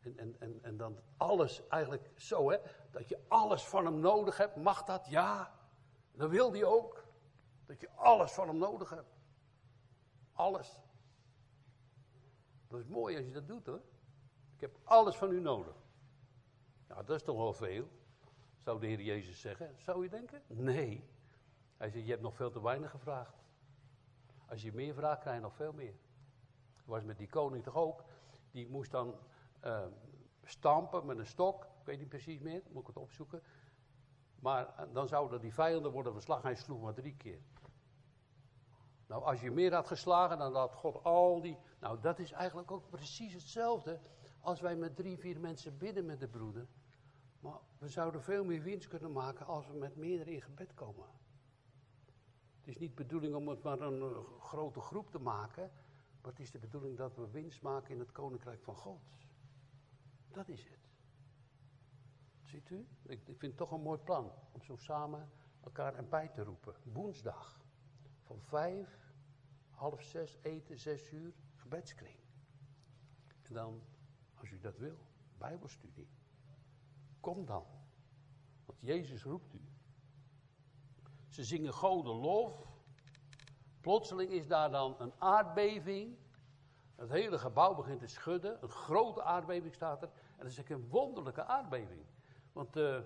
En, 0.00 0.18
en, 0.18 0.36
en, 0.40 0.58
en 0.62 0.76
dan 0.76 0.98
alles 1.16 1.66
eigenlijk 1.68 2.10
zo 2.16 2.50
hè. 2.50 2.58
Dat 2.90 3.08
je 3.08 3.18
alles 3.28 3.64
van 3.64 3.84
hem 3.84 3.98
nodig 3.98 4.36
hebt. 4.36 4.56
Mag 4.56 4.84
dat? 4.84 5.06
Ja. 5.06 5.58
Dat 6.12 6.30
wil 6.30 6.52
hij 6.52 6.64
ook. 6.64 7.06
Dat 7.66 7.80
je 7.80 7.90
alles 7.90 8.32
van 8.32 8.48
hem 8.48 8.58
nodig 8.58 8.90
hebt. 8.90 9.14
Alles. 10.32 10.80
Dat 12.68 12.80
is 12.80 12.86
mooi 12.86 13.16
als 13.16 13.24
je 13.24 13.32
dat 13.32 13.48
doet 13.48 13.66
hoor. 13.66 13.82
Heb 14.64 14.78
alles 14.84 15.16
van 15.16 15.30
u 15.30 15.40
nodig. 15.40 15.74
Ja, 16.88 17.02
dat 17.02 17.16
is 17.16 17.22
toch 17.22 17.36
wel 17.36 17.52
veel. 17.52 17.88
Zou 18.58 18.80
de 18.80 18.86
Heer 18.86 19.00
Jezus 19.00 19.40
zeggen. 19.40 19.74
Zou 19.78 20.02
je 20.02 20.08
denken? 20.08 20.42
Nee. 20.46 21.04
Hij 21.76 21.90
zegt, 21.90 22.04
je 22.04 22.10
hebt 22.10 22.22
nog 22.22 22.34
veel 22.34 22.50
te 22.50 22.62
weinig 22.62 22.90
gevraagd. 22.90 23.42
Als 24.48 24.62
je 24.62 24.72
meer 24.72 24.94
vraagt, 24.94 25.20
krijg 25.20 25.36
je 25.36 25.42
nog 25.42 25.54
veel 25.54 25.72
meer. 25.72 25.94
Dat 26.76 26.84
was 26.84 27.02
met 27.02 27.18
die 27.18 27.28
koning 27.28 27.64
toch 27.64 27.74
ook. 27.74 28.04
Die 28.50 28.68
moest 28.68 28.90
dan 28.90 29.14
uh, 29.64 29.84
stampen 30.44 31.06
met 31.06 31.18
een 31.18 31.26
stok. 31.26 31.64
Ik 31.64 31.84
weet 31.84 31.98
niet 31.98 32.08
precies 32.08 32.40
meer, 32.40 32.62
moet 32.68 32.80
ik 32.80 32.86
het 32.86 32.96
opzoeken. 32.96 33.42
Maar 34.40 34.74
uh, 34.80 34.94
dan 34.94 35.08
zouden 35.08 35.40
die 35.40 35.54
vijanden 35.54 35.92
worden 35.92 36.12
verslagen. 36.12 36.44
Hij 36.44 36.56
sloeg 36.56 36.80
maar 36.80 36.94
drie 36.94 37.16
keer. 37.16 37.40
Nou, 39.06 39.22
als 39.22 39.40
je 39.40 39.50
meer 39.50 39.74
had 39.74 39.86
geslagen, 39.86 40.38
dan 40.38 40.54
had 40.54 40.74
God 40.74 41.04
al 41.04 41.40
die. 41.40 41.58
Nou, 41.80 42.00
dat 42.00 42.18
is 42.18 42.32
eigenlijk 42.32 42.70
ook 42.70 42.90
precies 42.90 43.32
hetzelfde 43.32 44.00
als 44.44 44.60
wij 44.60 44.76
met 44.76 44.96
drie, 44.96 45.18
vier 45.18 45.40
mensen 45.40 45.78
bidden 45.78 46.04
met 46.04 46.20
de 46.20 46.28
broeder. 46.28 46.66
Maar 47.40 47.58
we 47.78 47.88
zouden 47.88 48.22
veel 48.22 48.44
meer 48.44 48.62
winst 48.62 48.88
kunnen 48.88 49.12
maken 49.12 49.46
als 49.46 49.66
we 49.66 49.74
met 49.74 49.96
meerdere 49.96 50.32
in 50.32 50.42
gebed 50.42 50.74
komen. 50.74 51.06
Het 52.58 52.68
is 52.68 52.78
niet 52.78 52.96
de 52.96 53.02
bedoeling 53.02 53.34
om 53.34 53.48
het 53.48 53.62
maar 53.62 53.80
een 53.80 53.98
uh, 53.98 54.18
grote 54.40 54.80
groep 54.80 55.10
te 55.10 55.18
maken, 55.18 55.70
maar 56.20 56.30
het 56.30 56.40
is 56.40 56.50
de 56.50 56.58
bedoeling 56.58 56.96
dat 56.96 57.16
we 57.16 57.30
winst 57.30 57.62
maken 57.62 57.90
in 57.94 57.98
het 57.98 58.12
koninkrijk 58.12 58.62
van 58.62 58.76
God. 58.76 59.00
Dat 60.30 60.48
is 60.48 60.64
het. 60.64 60.88
Ziet 62.42 62.70
u? 62.70 62.86
Ik, 63.02 63.28
ik 63.28 63.38
vind 63.38 63.42
het 63.42 63.56
toch 63.56 63.70
een 63.70 63.82
mooi 63.82 63.98
plan 63.98 64.32
om 64.52 64.62
zo 64.62 64.76
samen 64.76 65.30
elkaar 65.60 65.94
erbij 65.94 66.28
te 66.28 66.42
roepen. 66.42 66.74
Woensdag. 66.82 67.60
Van 68.22 68.40
vijf, 68.40 69.12
half 69.70 70.02
zes 70.02 70.38
eten, 70.42 70.78
zes 70.78 71.12
uur, 71.12 71.32
gebedskring. 71.54 72.18
En 73.42 73.54
dan, 73.54 73.82
als 74.44 74.52
u 74.52 74.60
dat 74.60 74.78
wil, 74.78 74.96
bijbelstudie. 75.38 76.08
Kom 77.20 77.46
dan. 77.46 77.64
Want 78.64 78.80
Jezus 78.80 79.24
roept 79.24 79.54
u. 79.54 79.60
Ze 81.28 81.44
zingen 81.44 81.72
goden 81.72 82.14
lof. 82.14 82.66
Plotseling 83.80 84.30
is 84.30 84.46
daar 84.46 84.70
dan 84.70 84.94
een 84.98 85.12
aardbeving. 85.18 86.16
Het 86.94 87.10
hele 87.10 87.38
gebouw 87.38 87.74
begint 87.74 87.98
te 87.98 88.06
schudden. 88.06 88.62
Een 88.62 88.68
grote 88.68 89.22
aardbeving 89.22 89.74
staat 89.74 90.02
er. 90.02 90.08
En 90.08 90.38
dat 90.38 90.46
is 90.46 90.68
een 90.68 90.88
wonderlijke 90.88 91.44
aardbeving. 91.44 92.04
Want 92.52 92.76
uh, 92.76 93.00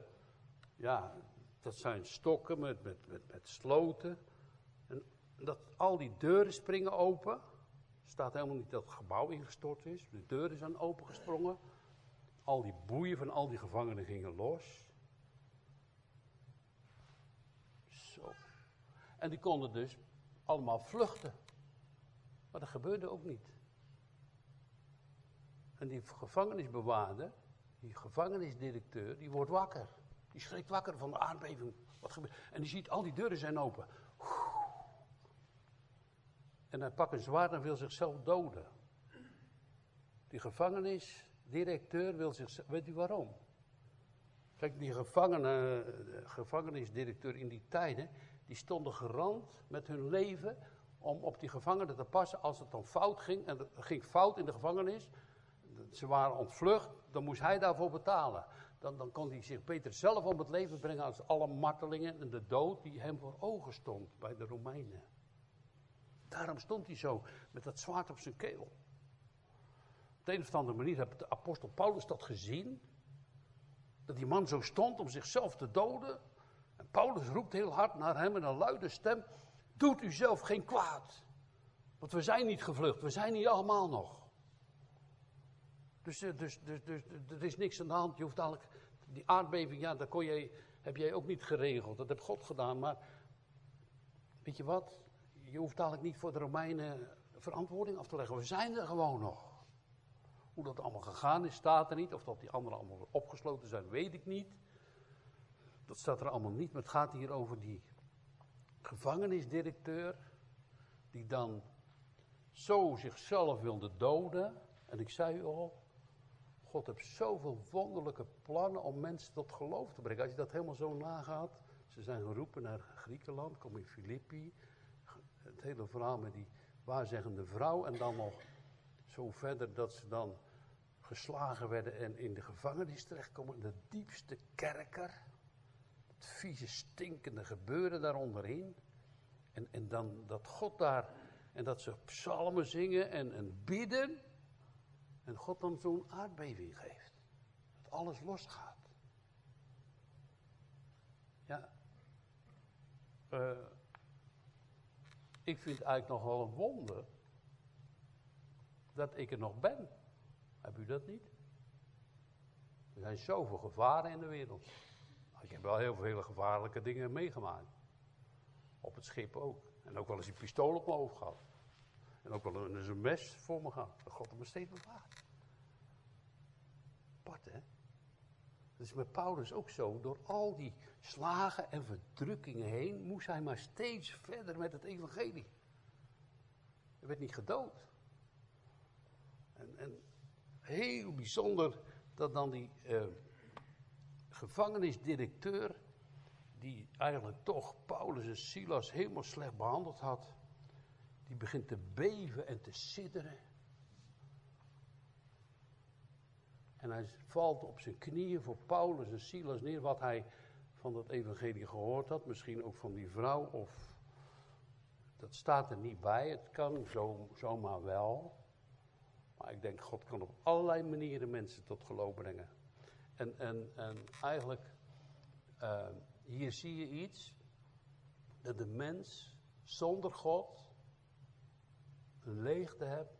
ja, 0.76 1.14
dat 1.62 1.74
zijn 1.74 2.06
stokken 2.06 2.58
met, 2.58 2.82
met, 2.82 3.06
met, 3.06 3.32
met 3.32 3.48
sloten 3.48 4.18
dat 5.36 5.58
al 5.76 5.98
die 5.98 6.16
deuren 6.18 6.52
springen 6.52 6.92
open. 6.92 7.40
Staat 8.08 8.32
helemaal 8.32 8.56
niet 8.56 8.70
dat 8.70 8.82
het 8.82 8.92
gebouw 8.92 9.28
ingestort 9.28 9.86
is. 9.86 10.08
De 10.10 10.26
deuren 10.26 10.58
zijn 10.58 10.78
opengesprongen. 10.78 11.58
Al 12.44 12.62
die 12.62 12.74
boeien 12.86 13.18
van 13.18 13.30
al 13.30 13.48
die 13.48 13.58
gevangenen 13.58 14.04
gingen 14.04 14.34
los. 14.34 14.84
Zo. 17.88 18.32
En 19.18 19.30
die 19.30 19.38
konden 19.38 19.72
dus 19.72 19.98
allemaal 20.44 20.78
vluchten. 20.78 21.32
Maar 22.50 22.60
dat 22.60 22.68
gebeurde 22.68 23.10
ook 23.10 23.24
niet. 23.24 23.52
En 25.74 25.88
die 25.88 26.02
gevangenisbewaarder, 26.02 27.32
die 27.80 27.94
gevangenisdirecteur, 27.94 29.18
die 29.18 29.30
wordt 29.30 29.50
wakker. 29.50 29.88
Die 30.30 30.40
schrikt 30.40 30.68
wakker 30.68 30.96
van 30.96 31.10
de 31.10 31.18
aardbeving. 31.18 31.74
Wat 32.00 32.12
gebeurt? 32.12 32.34
En 32.52 32.60
die 32.60 32.70
ziet 32.70 32.90
al 32.90 33.02
die 33.02 33.12
deuren 33.12 33.38
zijn 33.38 33.58
open. 33.58 33.86
En 36.70 36.80
hij 36.80 36.90
pakt 36.90 37.12
een 37.12 37.20
zwaard 37.20 37.52
en 37.52 37.62
wil 37.62 37.76
zichzelf 37.76 38.20
doden. 38.22 38.66
Die 40.28 40.40
gevangenisdirecteur 40.40 42.16
wil 42.16 42.32
zichzelf. 42.32 42.68
Weet 42.68 42.88
u 42.88 42.94
waarom? 42.94 43.36
Kijk, 44.56 44.78
die 44.78 44.92
gevangene, 44.92 45.84
gevangenisdirecteur 46.24 47.36
in 47.36 47.48
die 47.48 47.62
tijden. 47.68 48.10
die 48.46 48.56
stonden 48.56 48.94
gerand 48.94 49.44
met 49.66 49.86
hun 49.86 50.08
leven. 50.08 50.56
om 50.98 51.24
op 51.24 51.40
die 51.40 51.48
gevangenen 51.48 51.94
te 51.94 52.04
passen 52.04 52.42
als 52.42 52.58
het 52.58 52.70
dan 52.70 52.84
fout 52.84 53.20
ging. 53.20 53.46
en 53.46 53.58
het 53.58 53.68
ging 53.74 54.04
fout 54.04 54.38
in 54.38 54.44
de 54.44 54.52
gevangenis. 54.52 55.10
ze 55.90 56.06
waren 56.06 56.36
ontvlucht, 56.36 56.90
dan 57.10 57.24
moest 57.24 57.40
hij 57.40 57.58
daarvoor 57.58 57.90
betalen. 57.90 58.44
Dan, 58.78 58.96
dan 58.96 59.12
kon 59.12 59.30
hij 59.30 59.42
zich 59.42 59.64
beter 59.64 59.92
zelf 59.92 60.24
om 60.24 60.38
het 60.38 60.48
leven 60.48 60.78
brengen 60.78 61.04
als 61.04 61.26
alle 61.26 61.46
martelingen 61.46 62.20
en 62.20 62.30
de 62.30 62.46
dood 62.46 62.82
die 62.82 63.00
hem 63.00 63.18
voor 63.18 63.36
ogen 63.38 63.72
stond 63.72 64.18
bij 64.18 64.36
de 64.36 64.44
Romeinen. 64.44 65.02
Daarom 66.28 66.58
stond 66.58 66.86
hij 66.86 66.96
zo 66.96 67.22
met 67.50 67.62
dat 67.62 67.80
zwaard 67.80 68.10
op 68.10 68.18
zijn 68.18 68.36
keel. 68.36 68.60
Op 70.18 70.24
de 70.24 70.32
een 70.32 70.40
of 70.40 70.54
andere 70.54 70.76
manier 70.76 70.96
heeft 70.96 71.18
de 71.18 71.30
apostel 71.30 71.68
Paulus 71.68 72.06
dat 72.06 72.22
gezien. 72.22 72.80
Dat 74.06 74.16
die 74.16 74.26
man 74.26 74.48
zo 74.48 74.60
stond 74.60 75.00
om 75.00 75.08
zichzelf 75.08 75.56
te 75.56 75.70
doden. 75.70 76.20
En 76.76 76.88
Paulus 76.90 77.28
roept 77.28 77.52
heel 77.52 77.72
hard 77.72 77.94
naar 77.94 78.18
hem 78.18 78.36
in 78.36 78.42
een 78.42 78.56
luide 78.56 78.88
stem: 78.88 79.24
Doet 79.76 80.02
u 80.02 80.12
zelf 80.12 80.40
geen 80.40 80.64
kwaad. 80.64 81.24
Want 81.98 82.12
we 82.12 82.22
zijn 82.22 82.46
niet 82.46 82.64
gevlucht, 82.64 83.00
we 83.00 83.10
zijn 83.10 83.34
hier 83.34 83.48
allemaal 83.48 83.88
nog. 83.88 84.26
Dus, 86.02 86.18
dus, 86.18 86.36
dus, 86.36 86.60
dus, 86.64 86.84
dus 86.84 87.02
er 87.28 87.44
is 87.44 87.56
niks 87.56 87.80
aan 87.80 87.86
de 87.86 87.92
hand. 87.92 88.16
Je 88.16 88.22
hoeft 88.22 88.38
eigenlijk, 88.38 88.68
die 89.06 89.22
aardbeving, 89.26 89.80
ja, 89.80 89.94
dat 89.94 90.08
kon 90.08 90.24
je, 90.24 90.62
heb 90.80 90.96
jij 90.96 91.12
ook 91.12 91.26
niet 91.26 91.42
geregeld. 91.42 91.96
Dat 91.96 92.08
heeft 92.08 92.22
God 92.22 92.42
gedaan. 92.42 92.78
Maar 92.78 92.96
weet 94.42 94.56
je 94.56 94.64
wat? 94.64 94.94
Je 95.50 95.58
hoeft 95.58 95.78
eigenlijk 95.78 96.08
niet 96.08 96.18
voor 96.18 96.32
de 96.32 96.38
Romeinen 96.38 97.08
verantwoording 97.36 97.98
af 97.98 98.08
te 98.08 98.16
leggen. 98.16 98.36
We 98.36 98.42
zijn 98.42 98.76
er 98.76 98.86
gewoon 98.86 99.20
nog. 99.20 99.56
Hoe 100.54 100.64
dat 100.64 100.80
allemaal 100.80 101.00
gegaan 101.00 101.44
is, 101.44 101.54
staat 101.54 101.90
er 101.90 101.96
niet. 101.96 102.14
Of 102.14 102.24
dat 102.24 102.40
die 102.40 102.50
anderen 102.50 102.78
allemaal 102.78 103.08
opgesloten 103.10 103.68
zijn, 103.68 103.88
weet 103.88 104.14
ik 104.14 104.26
niet. 104.26 104.48
Dat 105.84 105.98
staat 105.98 106.20
er 106.20 106.28
allemaal 106.28 106.50
niet. 106.50 106.72
Maar 106.72 106.82
het 106.82 106.90
gaat 106.90 107.12
hier 107.12 107.30
over 107.30 107.60
die 107.60 107.82
gevangenisdirecteur. 108.82 110.18
Die 111.10 111.26
dan 111.26 111.62
zo 112.50 112.96
zichzelf 112.96 113.60
wilde 113.60 113.96
doden. 113.96 114.62
En 114.86 115.00
ik 115.00 115.10
zei 115.10 115.36
u 115.36 115.44
al, 115.44 115.82
God 116.64 116.86
heeft 116.86 117.06
zoveel 117.06 117.58
wonderlijke 117.70 118.26
plannen 118.42 118.82
om 118.82 119.00
mensen 119.00 119.32
tot 119.32 119.52
geloof 119.52 119.94
te 119.94 120.00
brengen. 120.00 120.22
Als 120.22 120.30
je 120.30 120.36
dat 120.36 120.52
helemaal 120.52 120.74
zo 120.74 120.94
nagaat. 120.94 121.60
Ze 121.88 122.02
zijn 122.02 122.22
geroepen 122.22 122.62
naar 122.62 122.80
Griekenland, 122.80 123.58
kom 123.58 123.76
in 123.76 123.86
Filippi. 123.86 124.52
Het 125.50 125.62
hele 125.62 125.86
verhaal 125.86 126.18
met 126.18 126.32
die 126.32 126.48
waarzeggende 126.84 127.44
vrouw. 127.44 127.84
En 127.84 127.96
dan 127.98 128.16
nog 128.16 128.42
zo 129.04 129.30
verder 129.30 129.74
dat 129.74 129.92
ze 129.92 130.08
dan 130.08 130.38
geslagen 131.00 131.68
werden 131.68 131.98
en 131.98 132.18
in 132.18 132.34
de 132.34 132.42
gevangenis 132.42 133.04
terechtkomen. 133.04 133.54
In 133.54 133.60
de 133.60 133.74
diepste 133.88 134.38
kerker. 134.54 135.22
Het 136.06 136.26
vieze, 136.26 136.66
stinkende 136.66 137.44
gebeuren 137.44 138.00
daaronderin. 138.00 138.76
En, 139.52 139.68
en 139.70 139.88
dan 139.88 140.24
dat 140.26 140.46
God 140.46 140.78
daar, 140.78 141.08
en 141.52 141.64
dat 141.64 141.80
ze 141.80 141.96
psalmen 142.04 142.66
zingen 142.66 143.10
en, 143.10 143.32
en 143.32 143.64
bidden. 143.64 144.22
En 145.24 145.36
God 145.36 145.60
dan 145.60 145.78
zo'n 145.78 146.10
aardbeving 146.10 146.78
geeft. 146.78 147.12
Dat 147.82 147.90
alles 147.90 148.20
losgaat. 148.20 148.90
Ja. 151.46 151.68
Uh, 153.30 153.77
ik 155.48 155.58
vind 155.58 155.78
het 155.78 155.86
eigenlijk 155.86 156.22
nog 156.22 156.30
wel 156.30 156.42
een 156.42 156.54
wonder 156.54 157.04
dat 158.94 159.18
ik 159.18 159.30
er 159.30 159.38
nog 159.38 159.60
ben. 159.60 159.88
Heb 160.60 160.78
u 160.78 160.84
dat 160.84 161.06
niet? 161.06 161.22
Er 162.94 163.00
zijn 163.00 163.18
zoveel 163.18 163.58
gevaren 163.58 164.10
in 164.10 164.18
de 164.18 164.26
wereld. 164.26 164.68
Ik 165.40 165.50
heb 165.50 165.62
wel 165.62 165.76
heel 165.76 165.94
veel 165.94 166.22
gevaarlijke 166.22 166.82
dingen 166.82 167.12
meegemaakt. 167.12 167.80
Op 168.80 168.94
het 168.94 169.04
schip 169.04 169.36
ook. 169.36 169.62
En 169.84 169.98
ook 169.98 170.08
wel 170.08 170.16
eens 170.16 170.26
een 170.26 170.34
pistool 170.34 170.74
op 170.74 170.86
mijn 170.86 170.98
hoofd 170.98 171.16
gehad. 171.16 171.42
En 172.22 172.32
ook 172.32 172.42
wel 172.42 172.76
eens 172.76 172.88
een 172.88 173.00
mes 173.00 173.34
voor 173.34 173.62
me 173.62 173.70
gehad. 173.70 174.00
Dat 174.04 174.12
God 174.12 174.38
me 174.38 174.44
steeds 174.44 174.70
bewaard. 174.70 175.24
Apart, 177.18 177.44
hè? 177.44 177.60
Dat 178.78 178.86
is 178.86 178.92
met 178.92 179.12
Paulus 179.12 179.52
ook 179.52 179.70
zo. 179.70 180.00
Door 180.00 180.18
al 180.22 180.56
die 180.56 180.74
slagen 181.00 181.72
en 181.72 181.84
verdrukkingen 181.84 182.68
heen 182.68 183.02
moest 183.02 183.26
hij 183.26 183.40
maar 183.40 183.58
steeds 183.58 184.10
verder 184.10 184.58
met 184.58 184.72
het 184.72 184.84
evangelie. 184.84 185.46
Hij 186.98 187.08
werd 187.08 187.20
niet 187.20 187.34
gedood. 187.34 187.86
En, 189.52 189.78
en 189.78 190.00
heel 190.60 191.14
bijzonder 191.14 191.80
dat 192.14 192.32
dan 192.32 192.50
die 192.50 192.70
uh, 192.82 193.02
gevangenisdirecteur, 194.28 195.80
die 196.58 196.88
eigenlijk 196.96 197.36
toch 197.42 197.74
Paulus 197.86 198.26
en 198.26 198.36
Silas 198.36 198.92
helemaal 198.92 199.22
slecht 199.22 199.56
behandeld 199.56 200.00
had, 200.00 200.28
die 201.26 201.36
begint 201.36 201.68
te 201.68 201.76
beven 201.94 202.46
en 202.46 202.60
te 202.60 202.72
sidderen. 202.72 203.38
En 206.78 206.90
hij 206.90 207.08
valt 207.26 207.62
op 207.62 207.80
zijn 207.80 207.98
knieën 207.98 208.42
voor 208.42 208.56
Paulus 208.66 209.10
en 209.10 209.20
Silas 209.20 209.60
neer, 209.60 209.80
wat 209.80 210.00
hij 210.00 210.24
van 210.76 210.92
dat 210.92 211.08
evangelie 211.08 211.66
gehoord 211.66 212.08
had. 212.08 212.26
Misschien 212.26 212.64
ook 212.64 212.76
van 212.76 212.92
die 212.92 213.08
vrouw, 213.08 213.44
of 213.44 213.92
dat 215.16 215.34
staat 215.34 215.70
er 215.70 215.76
niet 215.76 216.00
bij. 216.00 216.30
Het 216.30 216.50
kan 216.50 216.86
zo, 216.86 217.28
zomaar 217.34 217.82
wel. 217.82 218.36
Maar 219.38 219.52
ik 219.52 219.62
denk, 219.62 219.80
God 219.80 220.04
kan 220.04 220.20
op 220.20 220.34
allerlei 220.42 220.82
manieren 220.82 221.30
mensen 221.30 221.64
tot 221.64 221.82
geloof 221.82 222.14
brengen. 222.14 222.48
En, 223.16 223.38
en, 223.38 223.72
en 223.76 224.04
eigenlijk, 224.22 224.74
uh, 225.62 225.88
hier 226.24 226.52
zie 226.52 226.76
je 226.76 226.88
iets, 226.88 227.34
dat 228.42 228.58
de 228.58 228.66
mens 228.66 229.36
zonder 229.64 230.12
God 230.12 230.46
een 232.24 232.42
leegte 232.42 232.84
hebt. 232.84 233.17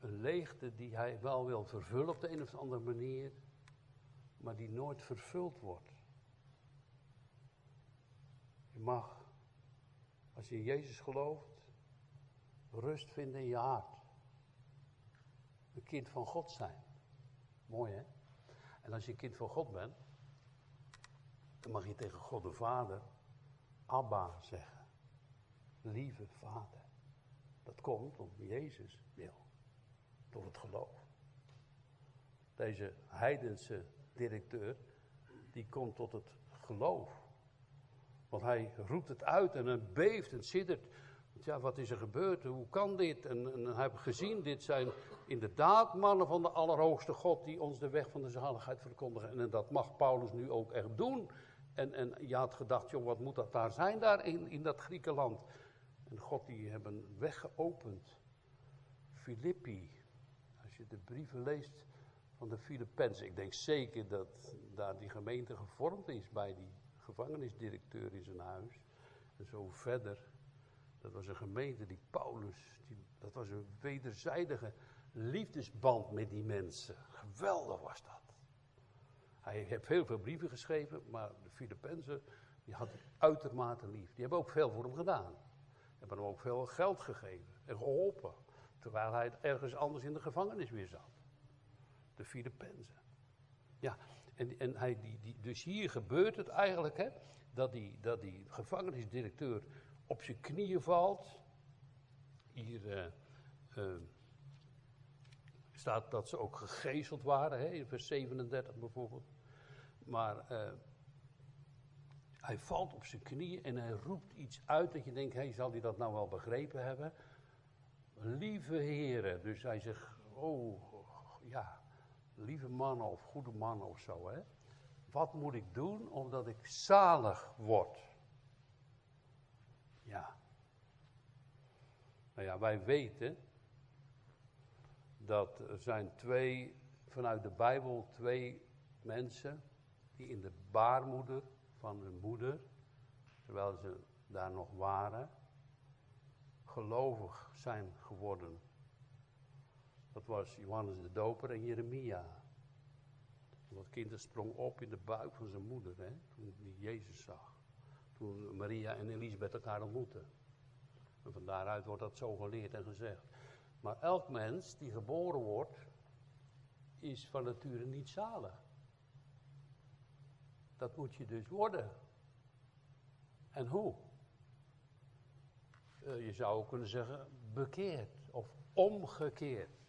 Een 0.00 0.20
leegte 0.20 0.74
die 0.74 0.96
hij 0.96 1.20
wel 1.20 1.46
wil 1.46 1.64
vervullen 1.64 2.08
op 2.08 2.20
de 2.20 2.32
een 2.32 2.42
of 2.42 2.54
andere 2.54 2.80
manier, 2.80 3.32
maar 4.36 4.56
die 4.56 4.70
nooit 4.70 5.02
vervuld 5.02 5.60
wordt. 5.60 5.92
Je 8.72 8.78
mag, 8.78 9.32
als 10.32 10.48
je 10.48 10.56
in 10.56 10.62
Jezus 10.62 11.00
gelooft, 11.00 11.62
rust 12.70 13.12
vinden 13.12 13.40
in 13.40 13.46
je 13.46 13.56
hart. 13.56 13.98
Een 15.74 15.82
kind 15.82 16.08
van 16.08 16.26
God 16.26 16.50
zijn. 16.50 16.84
Mooi 17.66 17.92
hè? 17.92 18.04
En 18.82 18.92
als 18.92 19.04
je 19.04 19.10
een 19.10 19.16
kind 19.16 19.36
van 19.36 19.48
God 19.48 19.70
bent, 19.72 19.96
dan 21.60 21.72
mag 21.72 21.86
je 21.86 21.94
tegen 21.94 22.18
God 22.18 22.42
de 22.42 22.52
Vader 22.52 23.02
Abba 23.86 24.42
zeggen. 24.42 24.86
Lieve 25.82 26.26
Vader. 26.26 26.84
Dat 27.62 27.80
komt 27.80 28.18
omdat 28.18 28.48
Jezus 28.48 29.00
wil. 29.14 29.48
Door 30.30 30.44
het 30.44 30.58
geloof. 30.58 31.04
Deze 32.56 32.94
heidense 33.06 33.84
directeur, 34.12 34.76
die 35.52 35.66
komt 35.68 35.96
tot 35.96 36.12
het 36.12 36.32
geloof. 36.50 37.28
Want 38.28 38.42
hij 38.42 38.70
roept 38.86 39.08
het 39.08 39.24
uit 39.24 39.54
en 39.54 39.92
beeft 39.92 40.32
en 40.32 40.42
siddert 40.42 40.82
ja, 41.44 41.60
wat 41.60 41.78
is 41.78 41.90
er 41.90 41.96
gebeurd? 41.96 42.44
Hoe 42.44 42.68
kan 42.68 42.96
dit? 42.96 43.26
En, 43.26 43.52
en 43.52 43.80
heeft 43.80 43.98
gezien, 43.98 44.42
dit 44.42 44.62
zijn 44.62 44.88
inderdaad 45.26 45.94
mannen 45.94 46.26
van 46.26 46.42
de 46.42 46.50
Allerhoogste 46.50 47.12
God 47.12 47.44
die 47.44 47.60
ons 47.60 47.78
de 47.78 47.88
weg 47.88 48.10
van 48.10 48.22
de 48.22 48.30
zaligheid 48.30 48.80
verkondigen. 48.80 49.40
En 49.40 49.50
dat 49.50 49.70
mag 49.70 49.96
Paulus 49.96 50.32
nu 50.32 50.50
ook 50.50 50.72
echt 50.72 50.96
doen. 50.96 51.30
En, 51.74 51.94
en 51.94 52.14
je 52.20 52.36
had 52.36 52.54
gedacht, 52.54 52.90
joh, 52.90 53.04
wat 53.04 53.18
moet 53.18 53.34
dat 53.34 53.52
daar 53.52 53.72
zijn 53.72 53.98
daar 53.98 54.26
in, 54.26 54.50
in 54.50 54.62
dat 54.62 54.78
Griekenland? 54.78 55.40
En 56.10 56.18
God 56.18 56.46
die 56.46 56.70
hebben 56.70 56.94
een 56.94 57.16
weg 57.18 57.40
geopend. 57.40 58.18
Filippi, 59.14 59.90
de 60.88 60.96
brieven 60.96 61.42
leest 61.42 61.84
van 62.36 62.48
de 62.48 62.58
Filippenzen. 62.58 63.26
Ik 63.26 63.36
denk 63.36 63.52
zeker 63.52 64.08
dat 64.08 64.56
daar 64.74 64.98
die 64.98 65.10
gemeente 65.10 65.56
gevormd 65.56 66.08
is 66.08 66.30
bij 66.30 66.54
die 66.54 66.72
gevangenisdirecteur 66.96 68.14
in 68.14 68.24
zijn 68.24 68.38
huis. 68.38 68.80
En 69.36 69.46
zo 69.46 69.68
verder 69.70 70.18
dat 71.00 71.12
was 71.12 71.26
een 71.26 71.36
gemeente 71.36 71.86
die 71.86 72.00
Paulus, 72.10 72.80
die, 72.86 73.04
dat 73.18 73.32
was 73.32 73.48
een 73.48 73.66
wederzijdige 73.80 74.72
liefdesband 75.12 76.10
met 76.10 76.30
die 76.30 76.44
mensen. 76.44 76.96
Geweldig 77.10 77.80
was 77.80 78.02
dat. 78.02 78.34
Hij 79.40 79.60
heeft 79.60 79.86
heel 79.86 80.04
veel 80.04 80.18
brieven 80.18 80.48
geschreven, 80.48 81.02
maar 81.10 81.30
de 81.42 81.50
Filippenzen, 81.50 82.22
die 82.64 82.74
had 82.74 82.88
hij 82.88 83.00
uitermate 83.18 83.88
lief. 83.88 84.08
Die 84.08 84.20
hebben 84.20 84.38
ook 84.38 84.50
veel 84.50 84.70
voor 84.70 84.84
hem 84.84 84.94
gedaan. 84.94 85.34
Hebben 85.98 86.18
hem 86.18 86.26
ook 86.26 86.40
veel 86.40 86.66
geld 86.66 87.00
gegeven 87.00 87.54
en 87.64 87.76
geholpen. 87.76 88.34
Terwijl 88.80 89.12
hij 89.12 89.32
ergens 89.40 89.74
anders 89.74 90.04
in 90.04 90.12
de 90.12 90.20
gevangenis 90.20 90.70
weer 90.70 90.88
zat. 90.88 91.10
De 92.14 92.24
Filippenzen. 92.24 92.98
Ja, 93.78 93.96
en, 94.34 94.58
en 94.58 94.76
hij, 94.76 95.00
die, 95.00 95.18
die, 95.20 95.40
dus 95.40 95.62
hier 95.62 95.90
gebeurt 95.90 96.36
het 96.36 96.48
eigenlijk, 96.48 96.96
hè, 96.96 97.08
dat 97.54 97.72
die, 97.72 97.98
dat 98.00 98.20
die 98.20 98.44
gevangenisdirecteur 98.48 99.62
op 100.06 100.22
zijn 100.22 100.40
knieën 100.40 100.80
valt. 100.80 101.38
Hier 102.52 102.84
uh, 102.86 103.06
uh, 103.76 104.00
staat 105.70 106.10
dat 106.10 106.28
ze 106.28 106.38
ook 106.38 106.56
gegezeld 106.56 107.22
waren, 107.22 107.58
hè, 107.58 107.66
in 107.66 107.86
vers 107.86 108.06
37 108.06 108.76
bijvoorbeeld. 108.76 109.30
Maar 110.04 110.52
uh, 110.52 110.72
hij 112.36 112.58
valt 112.58 112.94
op 112.94 113.04
zijn 113.04 113.22
knieën 113.22 113.64
en 113.64 113.76
hij 113.76 113.90
roept 113.90 114.32
iets 114.32 114.62
uit 114.64 114.92
dat 114.92 115.04
je 115.04 115.12
denkt, 115.12 115.34
hey, 115.34 115.52
zal 115.52 115.70
hij 115.70 115.80
dat 115.80 115.98
nou 115.98 116.12
wel 116.12 116.28
begrepen 116.28 116.84
hebben? 116.84 117.12
Lieve 118.22 118.76
heren, 118.76 119.42
dus 119.42 119.62
hij 119.62 119.80
zegt 119.80 120.18
oh, 120.32 120.82
ja, 121.42 121.80
lieve 122.34 122.68
mannen 122.68 123.06
of 123.06 123.22
goede 123.22 123.52
mannen 123.52 123.86
of 123.86 123.98
zo, 123.98 124.28
hè. 124.28 124.42
Wat 125.10 125.34
moet 125.34 125.54
ik 125.54 125.74
doen 125.74 126.10
omdat 126.10 126.46
ik 126.46 126.66
zalig 126.66 127.54
word? 127.56 127.98
Ja. 130.02 130.36
Nou 132.34 132.46
ja, 132.48 132.58
wij 132.58 132.84
weten 132.84 133.36
dat 135.18 135.58
er 135.58 135.78
zijn 135.78 136.14
twee, 136.14 136.80
vanuit 137.06 137.42
de 137.42 137.50
Bijbel, 137.50 138.08
twee 138.12 138.62
mensen 139.02 139.62
die 140.16 140.28
in 140.28 140.40
de 140.40 140.52
baarmoeder 140.70 141.42
van 141.78 142.00
hun 142.00 142.18
moeder, 142.20 142.60
terwijl 143.44 143.76
ze 143.76 144.00
daar 144.26 144.50
nog 144.50 144.70
waren, 144.70 145.30
gelovig 146.70 147.50
zijn 147.54 147.92
geworden. 147.96 148.60
Dat 150.12 150.26
was 150.26 150.54
Johannes 150.54 151.00
de 151.00 151.12
Doper 151.12 151.50
en 151.50 151.64
Jeremia. 151.64 152.42
Dat 153.68 153.90
kind 153.90 154.20
sprong 154.20 154.54
op 154.54 154.80
in 154.80 154.90
de 154.90 154.96
buik 154.96 155.34
van 155.34 155.48
zijn 155.48 155.66
moeder, 155.66 155.96
hè, 155.96 156.12
toen 156.34 156.54
hij 156.58 156.74
Jezus 156.78 157.24
zag. 157.24 157.62
Toen 158.16 158.56
Maria 158.56 158.96
en 158.96 159.08
Elisabeth 159.08 159.54
elkaar 159.54 159.82
ontmoetten. 159.82 160.26
En 161.22 161.32
van 161.32 161.44
daaruit 161.44 161.84
wordt 161.84 162.02
dat 162.02 162.16
zo 162.16 162.36
geleerd 162.36 162.74
en 162.74 162.84
gezegd. 162.84 163.24
Maar 163.80 164.00
elk 164.00 164.28
mens 164.28 164.78
die 164.78 164.90
geboren 164.90 165.40
wordt, 165.40 165.86
is 166.98 167.28
van 167.28 167.44
nature 167.44 167.86
niet 167.86 168.08
zalig. 168.08 168.68
Dat 170.76 170.96
moet 170.96 171.14
je 171.14 171.26
dus 171.26 171.48
worden. 171.48 171.90
En 173.50 173.66
hoe? 173.66 173.94
Uh, 176.02 176.24
je 176.24 176.32
zou 176.32 176.66
kunnen 176.66 176.88
zeggen 176.88 177.28
bekeerd 177.52 178.16
of 178.30 178.54
omgekeerd 178.72 179.80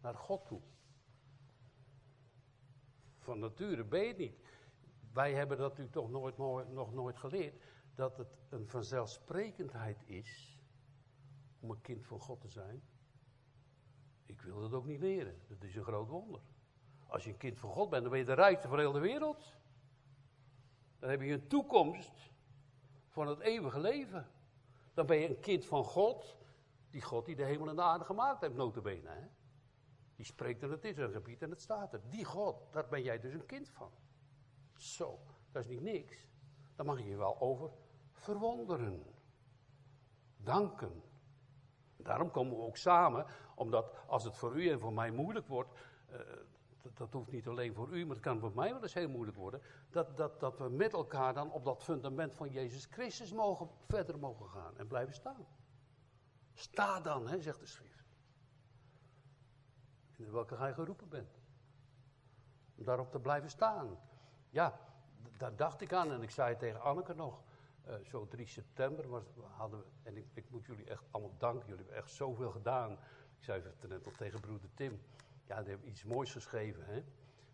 naar 0.00 0.14
God 0.14 0.46
toe. 0.46 0.60
Van 3.18 3.38
nature 3.38 3.84
ben 3.84 4.00
je 4.00 4.08
het 4.08 4.18
niet. 4.18 4.38
Wij 5.12 5.34
hebben 5.34 5.58
dat 5.58 5.68
natuurlijk 5.68 5.96
toch 5.96 6.10
nooit, 6.10 6.38
nog 6.72 6.92
nooit 6.92 7.16
geleerd. 7.16 7.62
Dat 7.94 8.16
het 8.16 8.38
een 8.48 8.68
vanzelfsprekendheid 8.68 10.02
is 10.06 10.60
om 11.60 11.70
een 11.70 11.80
kind 11.80 12.06
van 12.06 12.20
God 12.20 12.40
te 12.40 12.48
zijn. 12.48 12.82
Ik 14.26 14.42
wil 14.42 14.60
dat 14.60 14.72
ook 14.72 14.86
niet 14.86 15.00
leren. 15.00 15.40
Dat 15.48 15.62
is 15.62 15.76
een 15.76 15.84
groot 15.84 16.08
wonder. 16.08 16.40
Als 17.06 17.24
je 17.24 17.30
een 17.30 17.36
kind 17.36 17.58
van 17.58 17.70
God 17.70 17.90
bent, 17.90 18.02
dan 18.02 18.10
ben 18.10 18.20
je 18.20 18.26
de 18.26 18.32
rijkste 18.34 18.68
van 18.68 18.78
heel 18.78 18.92
de 18.92 18.98
wereld. 18.98 19.56
Dan 20.98 21.10
heb 21.10 21.20
je 21.20 21.32
een 21.32 21.48
toekomst 21.48 22.32
van 23.08 23.26
het 23.26 23.40
eeuwige 23.40 23.80
leven. 23.80 24.28
Dan 24.94 25.06
ben 25.06 25.16
je 25.16 25.28
een 25.28 25.40
kind 25.40 25.66
van 25.66 25.84
God, 25.84 26.36
die 26.90 27.02
God 27.02 27.26
die 27.26 27.36
de 27.36 27.44
hemel 27.44 27.68
en 27.68 27.76
de 27.76 27.82
aarde 27.82 28.04
gemaakt 28.04 28.40
heeft, 28.40 28.54
notabene. 28.54 29.08
Hè? 29.08 29.26
Die 30.16 30.24
spreekt 30.24 30.62
en 30.62 30.70
het 30.70 30.84
is 30.84 30.96
een 30.96 31.10
gebied 31.10 31.42
en 31.42 31.50
het 31.50 31.60
staat 31.60 31.92
er. 31.92 32.00
Die 32.08 32.24
God, 32.24 32.72
daar 32.72 32.88
ben 32.88 33.02
jij 33.02 33.20
dus 33.20 33.32
een 33.32 33.46
kind 33.46 33.68
van. 33.68 33.90
Zo, 34.76 35.18
dat 35.52 35.62
is 35.62 35.68
niet 35.68 35.82
niks. 35.82 36.26
Daar 36.76 36.86
mag 36.86 36.98
je 36.98 37.08
je 37.08 37.16
wel 37.16 37.40
over 37.40 37.70
verwonderen. 38.12 39.02
Danken. 40.36 41.02
Daarom 41.96 42.30
komen 42.30 42.56
we 42.56 42.62
ook 42.62 42.76
samen, 42.76 43.26
omdat 43.54 43.92
als 44.06 44.24
het 44.24 44.36
voor 44.36 44.56
u 44.56 44.68
en 44.68 44.80
voor 44.80 44.92
mij 44.92 45.10
moeilijk 45.10 45.48
wordt, 45.48 45.70
uh, 46.10 46.18
dat, 46.94 47.12
hoeft 47.12 47.32
niet 47.32 47.48
alleen 47.48 47.74
voor 47.74 47.88
u, 47.88 48.06
maar 48.06 48.16
het 48.16 48.24
kan 48.24 48.38
voor 48.38 48.52
mij 48.54 48.72
wel 48.72 48.82
eens 48.82 48.94
heel 48.94 49.08
moeilijk 49.08 49.36
worden, 49.36 49.60
dat, 49.90 50.16
dat, 50.16 50.40
dat 50.40 50.58
we 50.58 50.68
met 50.68 50.92
elkaar 50.92 51.34
dan 51.34 51.52
op 51.52 51.64
dat 51.64 51.82
fundament 51.82 52.34
van 52.34 52.50
Jezus 52.50 52.86
Christus 52.90 53.32
mogen, 53.32 53.68
verder 53.88 54.18
mogen 54.18 54.48
gaan 54.48 54.78
en 54.78 54.86
blijven 54.86 55.14
staan. 55.14 55.46
Sta 56.54 57.00
dan, 57.00 57.28
hè, 57.28 57.40
zegt 57.40 57.60
de 57.60 57.66
schrift 57.66 57.94
in 60.18 60.32
welke 60.32 60.56
gij 60.56 60.74
geroepen 60.74 61.08
bent. 61.08 61.38
Om 62.74 62.84
daarop 62.84 63.10
te 63.10 63.20
blijven 63.20 63.50
staan. 63.50 63.98
Ja, 64.50 64.80
daar 65.36 65.56
dacht 65.56 65.80
ik 65.80 65.92
aan 65.92 66.12
en 66.12 66.22
ik 66.22 66.30
zei 66.30 66.56
tegen 66.56 66.80
Anneke 66.80 67.14
nog. 67.14 67.42
Uh, 67.88 67.94
zo 68.04 68.26
3 68.28 68.46
september 68.46 69.22
hadden 69.56 69.78
we, 69.78 69.84
en 70.02 70.16
ik, 70.16 70.26
ik, 70.32 70.50
moet 70.50 70.64
jullie 70.64 70.84
echt 70.84 71.02
allemaal 71.10 71.34
danken, 71.38 71.68
jullie 71.68 71.84
hebben 71.84 71.96
echt 72.02 72.10
zoveel 72.10 72.50
gedaan. 72.50 72.92
Ik 73.38 73.44
zei 73.44 73.62
het 73.62 73.88
net 73.88 74.04
al 74.04 74.12
tegen 74.12 74.40
broeder 74.40 74.68
Tim, 74.74 75.00
ja, 75.46 75.60
die 75.60 75.70
hebben 75.70 75.88
iets 75.88 76.04
moois 76.04 76.32
geschreven, 76.32 76.84
hè. 76.84 77.02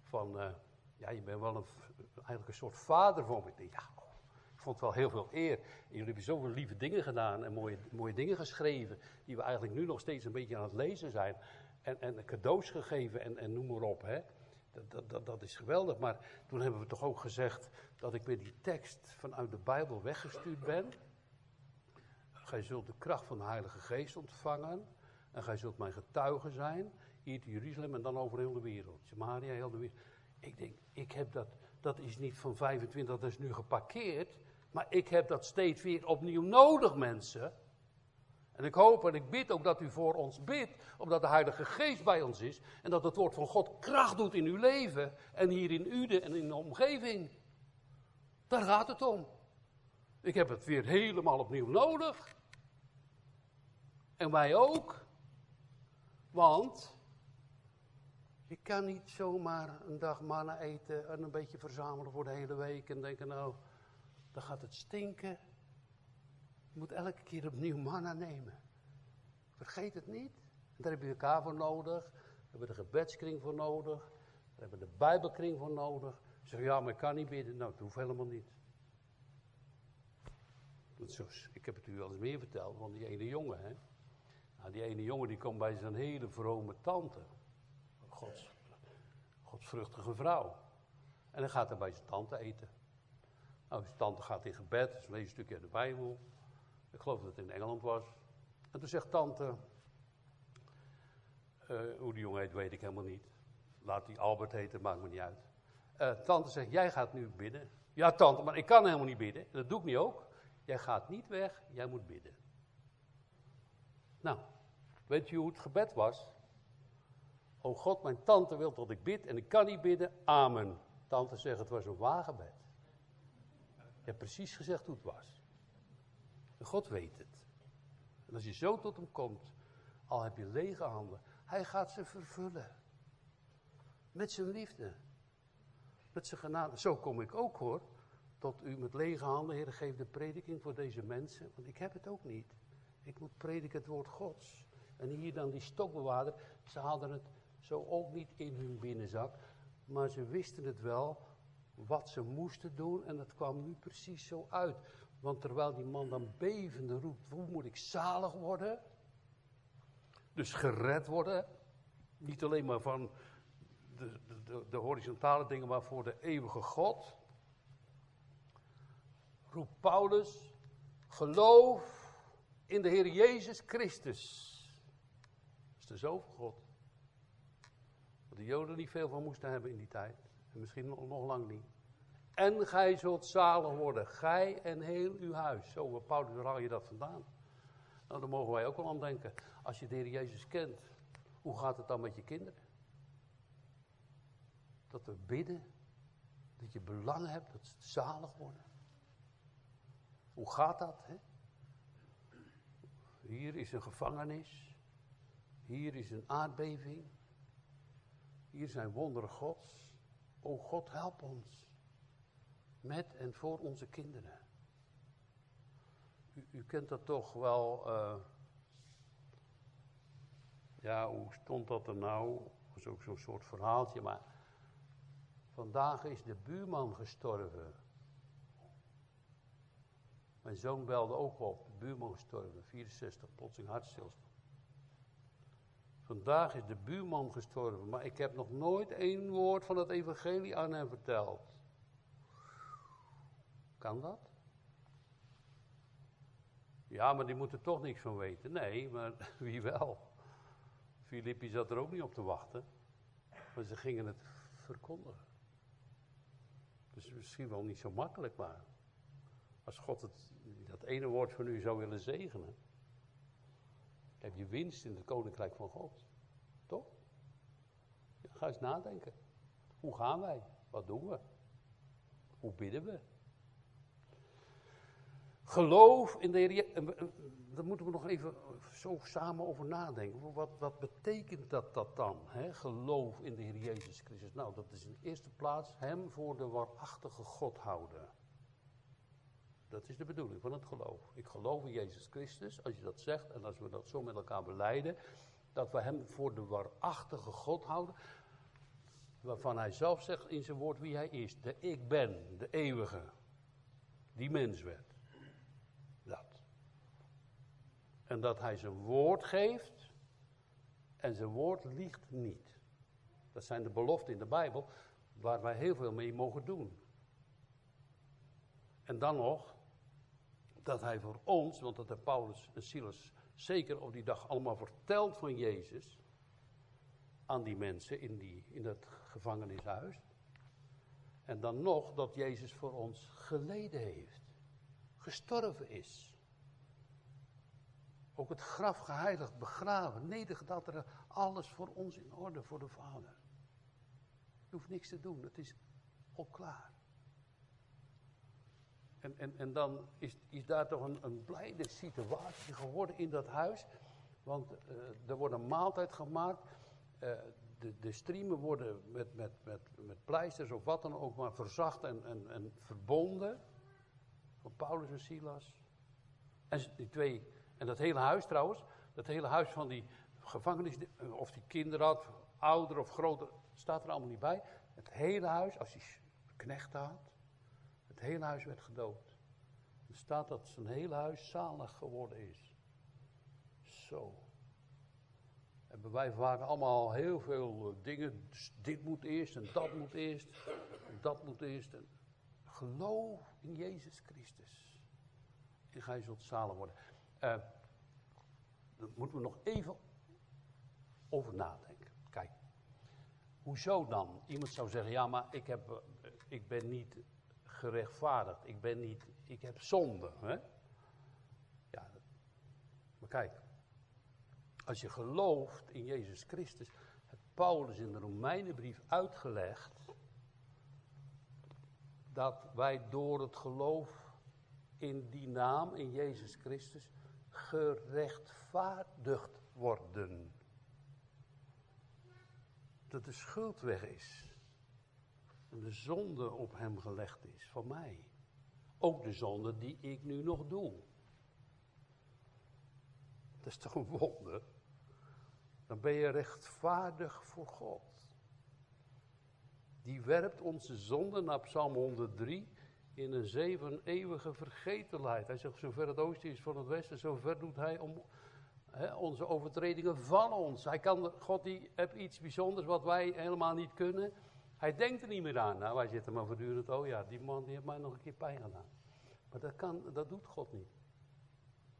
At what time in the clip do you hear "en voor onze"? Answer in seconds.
213.15-213.87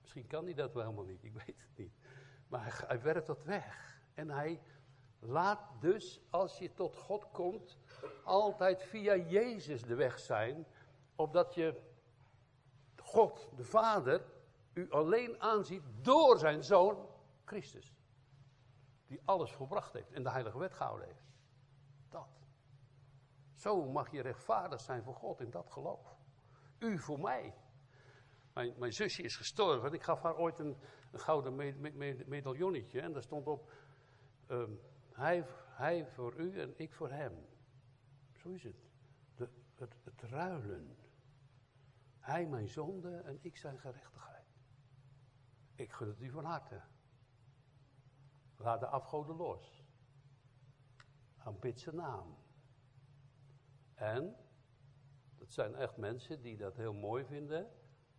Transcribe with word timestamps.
Misschien 0.01 0.27
kan 0.27 0.45
hij 0.45 0.55
dat 0.55 0.73
wel 0.73 0.83
helemaal 0.83 1.05
niet, 1.05 1.25
ik 1.25 1.33
weet 1.47 1.47
het 1.47 1.77
niet. 1.77 1.93
Maar 2.49 2.63
hij, 2.63 2.87
hij 2.87 3.03
werkt 3.03 3.27
dat 3.27 3.43
weg. 3.43 4.01
En 4.15 4.31
hij 4.31 4.63
laat 5.19 5.81
dus, 5.81 6.21
als 6.31 6.59
je 6.59 6.75
tot 6.75 6.97
God 6.97 7.31
komt, 7.31 7.79
altijd 8.25 8.83
via 8.83 9.17
Jezus 9.17 9.83
de 9.83 9.95
weg 9.95 10.19
zijn. 10.19 10.67
Opdat 11.17 11.55
je 11.55 11.81
God, 12.97 13.51
de 13.57 13.65
Vader, 13.65 14.25
u 14.73 14.91
alleen 14.91 15.41
aanziet 15.41 15.83
door 16.03 16.39
zijn 16.39 16.65
Zoon 16.65 17.09
Christus. 17.45 17.95
Die 19.07 19.21
alles 19.25 19.53
volbracht 19.53 19.93
heeft 19.93 20.13
en 20.13 20.23
de 20.23 20.31
heilige 20.31 20.59
wet 20.59 20.75
gehouden 20.75 21.07
heeft. 21.07 21.30
Zo 23.61 23.91
mag 23.91 24.11
je 24.11 24.23
rechtvaardig 24.23 24.81
zijn 24.81 25.03
voor 25.03 25.15
God 25.15 25.41
in 25.41 25.51
dat 25.51 25.71
geloof. 25.71 26.17
U 26.79 26.99
voor 26.99 27.21
mij. 27.21 27.55
Mijn, 28.53 28.75
mijn 28.79 28.93
zusje 28.93 29.23
is 29.23 29.37
gestorven. 29.37 29.93
Ik 29.93 30.03
gaf 30.03 30.23
haar 30.23 30.37
ooit 30.37 30.59
een, 30.59 30.77
een 31.11 31.21
gouden 31.21 31.57
medaillonnetje. 32.29 33.01
En 33.01 33.13
daar 33.13 33.23
stond 33.23 33.47
op: 33.47 33.73
ehm, 34.47 34.71
hij, 35.13 35.47
hij 35.69 36.07
voor 36.07 36.35
u 36.35 36.61
en 36.61 36.75
ik 36.77 36.93
voor 36.93 37.11
hem. 37.11 37.47
Zo 38.33 38.49
is 38.49 38.63
het. 38.63 38.77
De, 39.35 39.49
het, 39.75 39.97
het 40.05 40.23
ruilen. 40.23 40.97
Hij 42.19 42.47
mijn 42.47 42.69
zonde 42.69 43.17
en 43.17 43.39
ik 43.43 43.57
zijn 43.57 43.79
gerechtigheid. 43.79 44.47
Ik 45.75 45.93
gun 45.93 46.09
het 46.09 46.21
u 46.21 46.31
van 46.31 46.45
harte. 46.45 46.83
Laat 48.57 48.81
de 48.81 48.87
afgoden 48.87 49.37
los. 49.37 49.85
Aanbid 51.37 51.81
zijn 51.81 51.97
naam. 51.97 52.40
En, 54.01 54.37
dat 55.39 55.53
zijn 55.53 55.75
echt 55.75 55.97
mensen 55.97 56.43
die 56.43 56.57
dat 56.57 56.77
heel 56.77 56.95
mooi 56.95 57.25
vinden, 57.25 57.71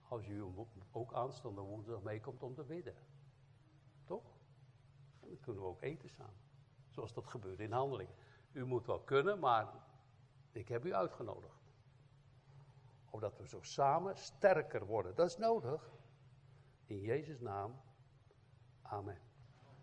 als 0.01 0.27
u 0.27 0.45
ook 0.91 1.13
aanstaande 1.13 1.61
woensdag 1.61 2.01
meekomt 2.01 2.43
om 2.43 2.53
te 2.53 2.63
bidden. 2.63 2.95
Toch? 4.03 4.23
En 5.19 5.27
dan 5.27 5.39
kunnen 5.39 5.61
we 5.61 5.67
ook 5.67 5.81
eten 5.81 6.09
samen. 6.09 6.41
Zoals 6.89 7.13
dat 7.13 7.27
gebeurt 7.27 7.59
in 7.59 7.71
handelingen. 7.71 8.15
U 8.51 8.65
moet 8.65 8.85
wel 8.85 8.99
kunnen, 8.99 9.39
maar 9.39 9.73
ik 10.51 10.67
heb 10.67 10.85
u 10.85 10.93
uitgenodigd. 10.93 11.73
Omdat 13.09 13.37
we 13.37 13.47
zo 13.47 13.61
samen 13.61 14.17
sterker 14.17 14.85
worden. 14.85 15.15
Dat 15.15 15.27
is 15.27 15.37
nodig. 15.37 15.91
In 16.85 16.99
Jezus' 16.99 17.39
naam. 17.39 17.81
Amen. 18.81 19.30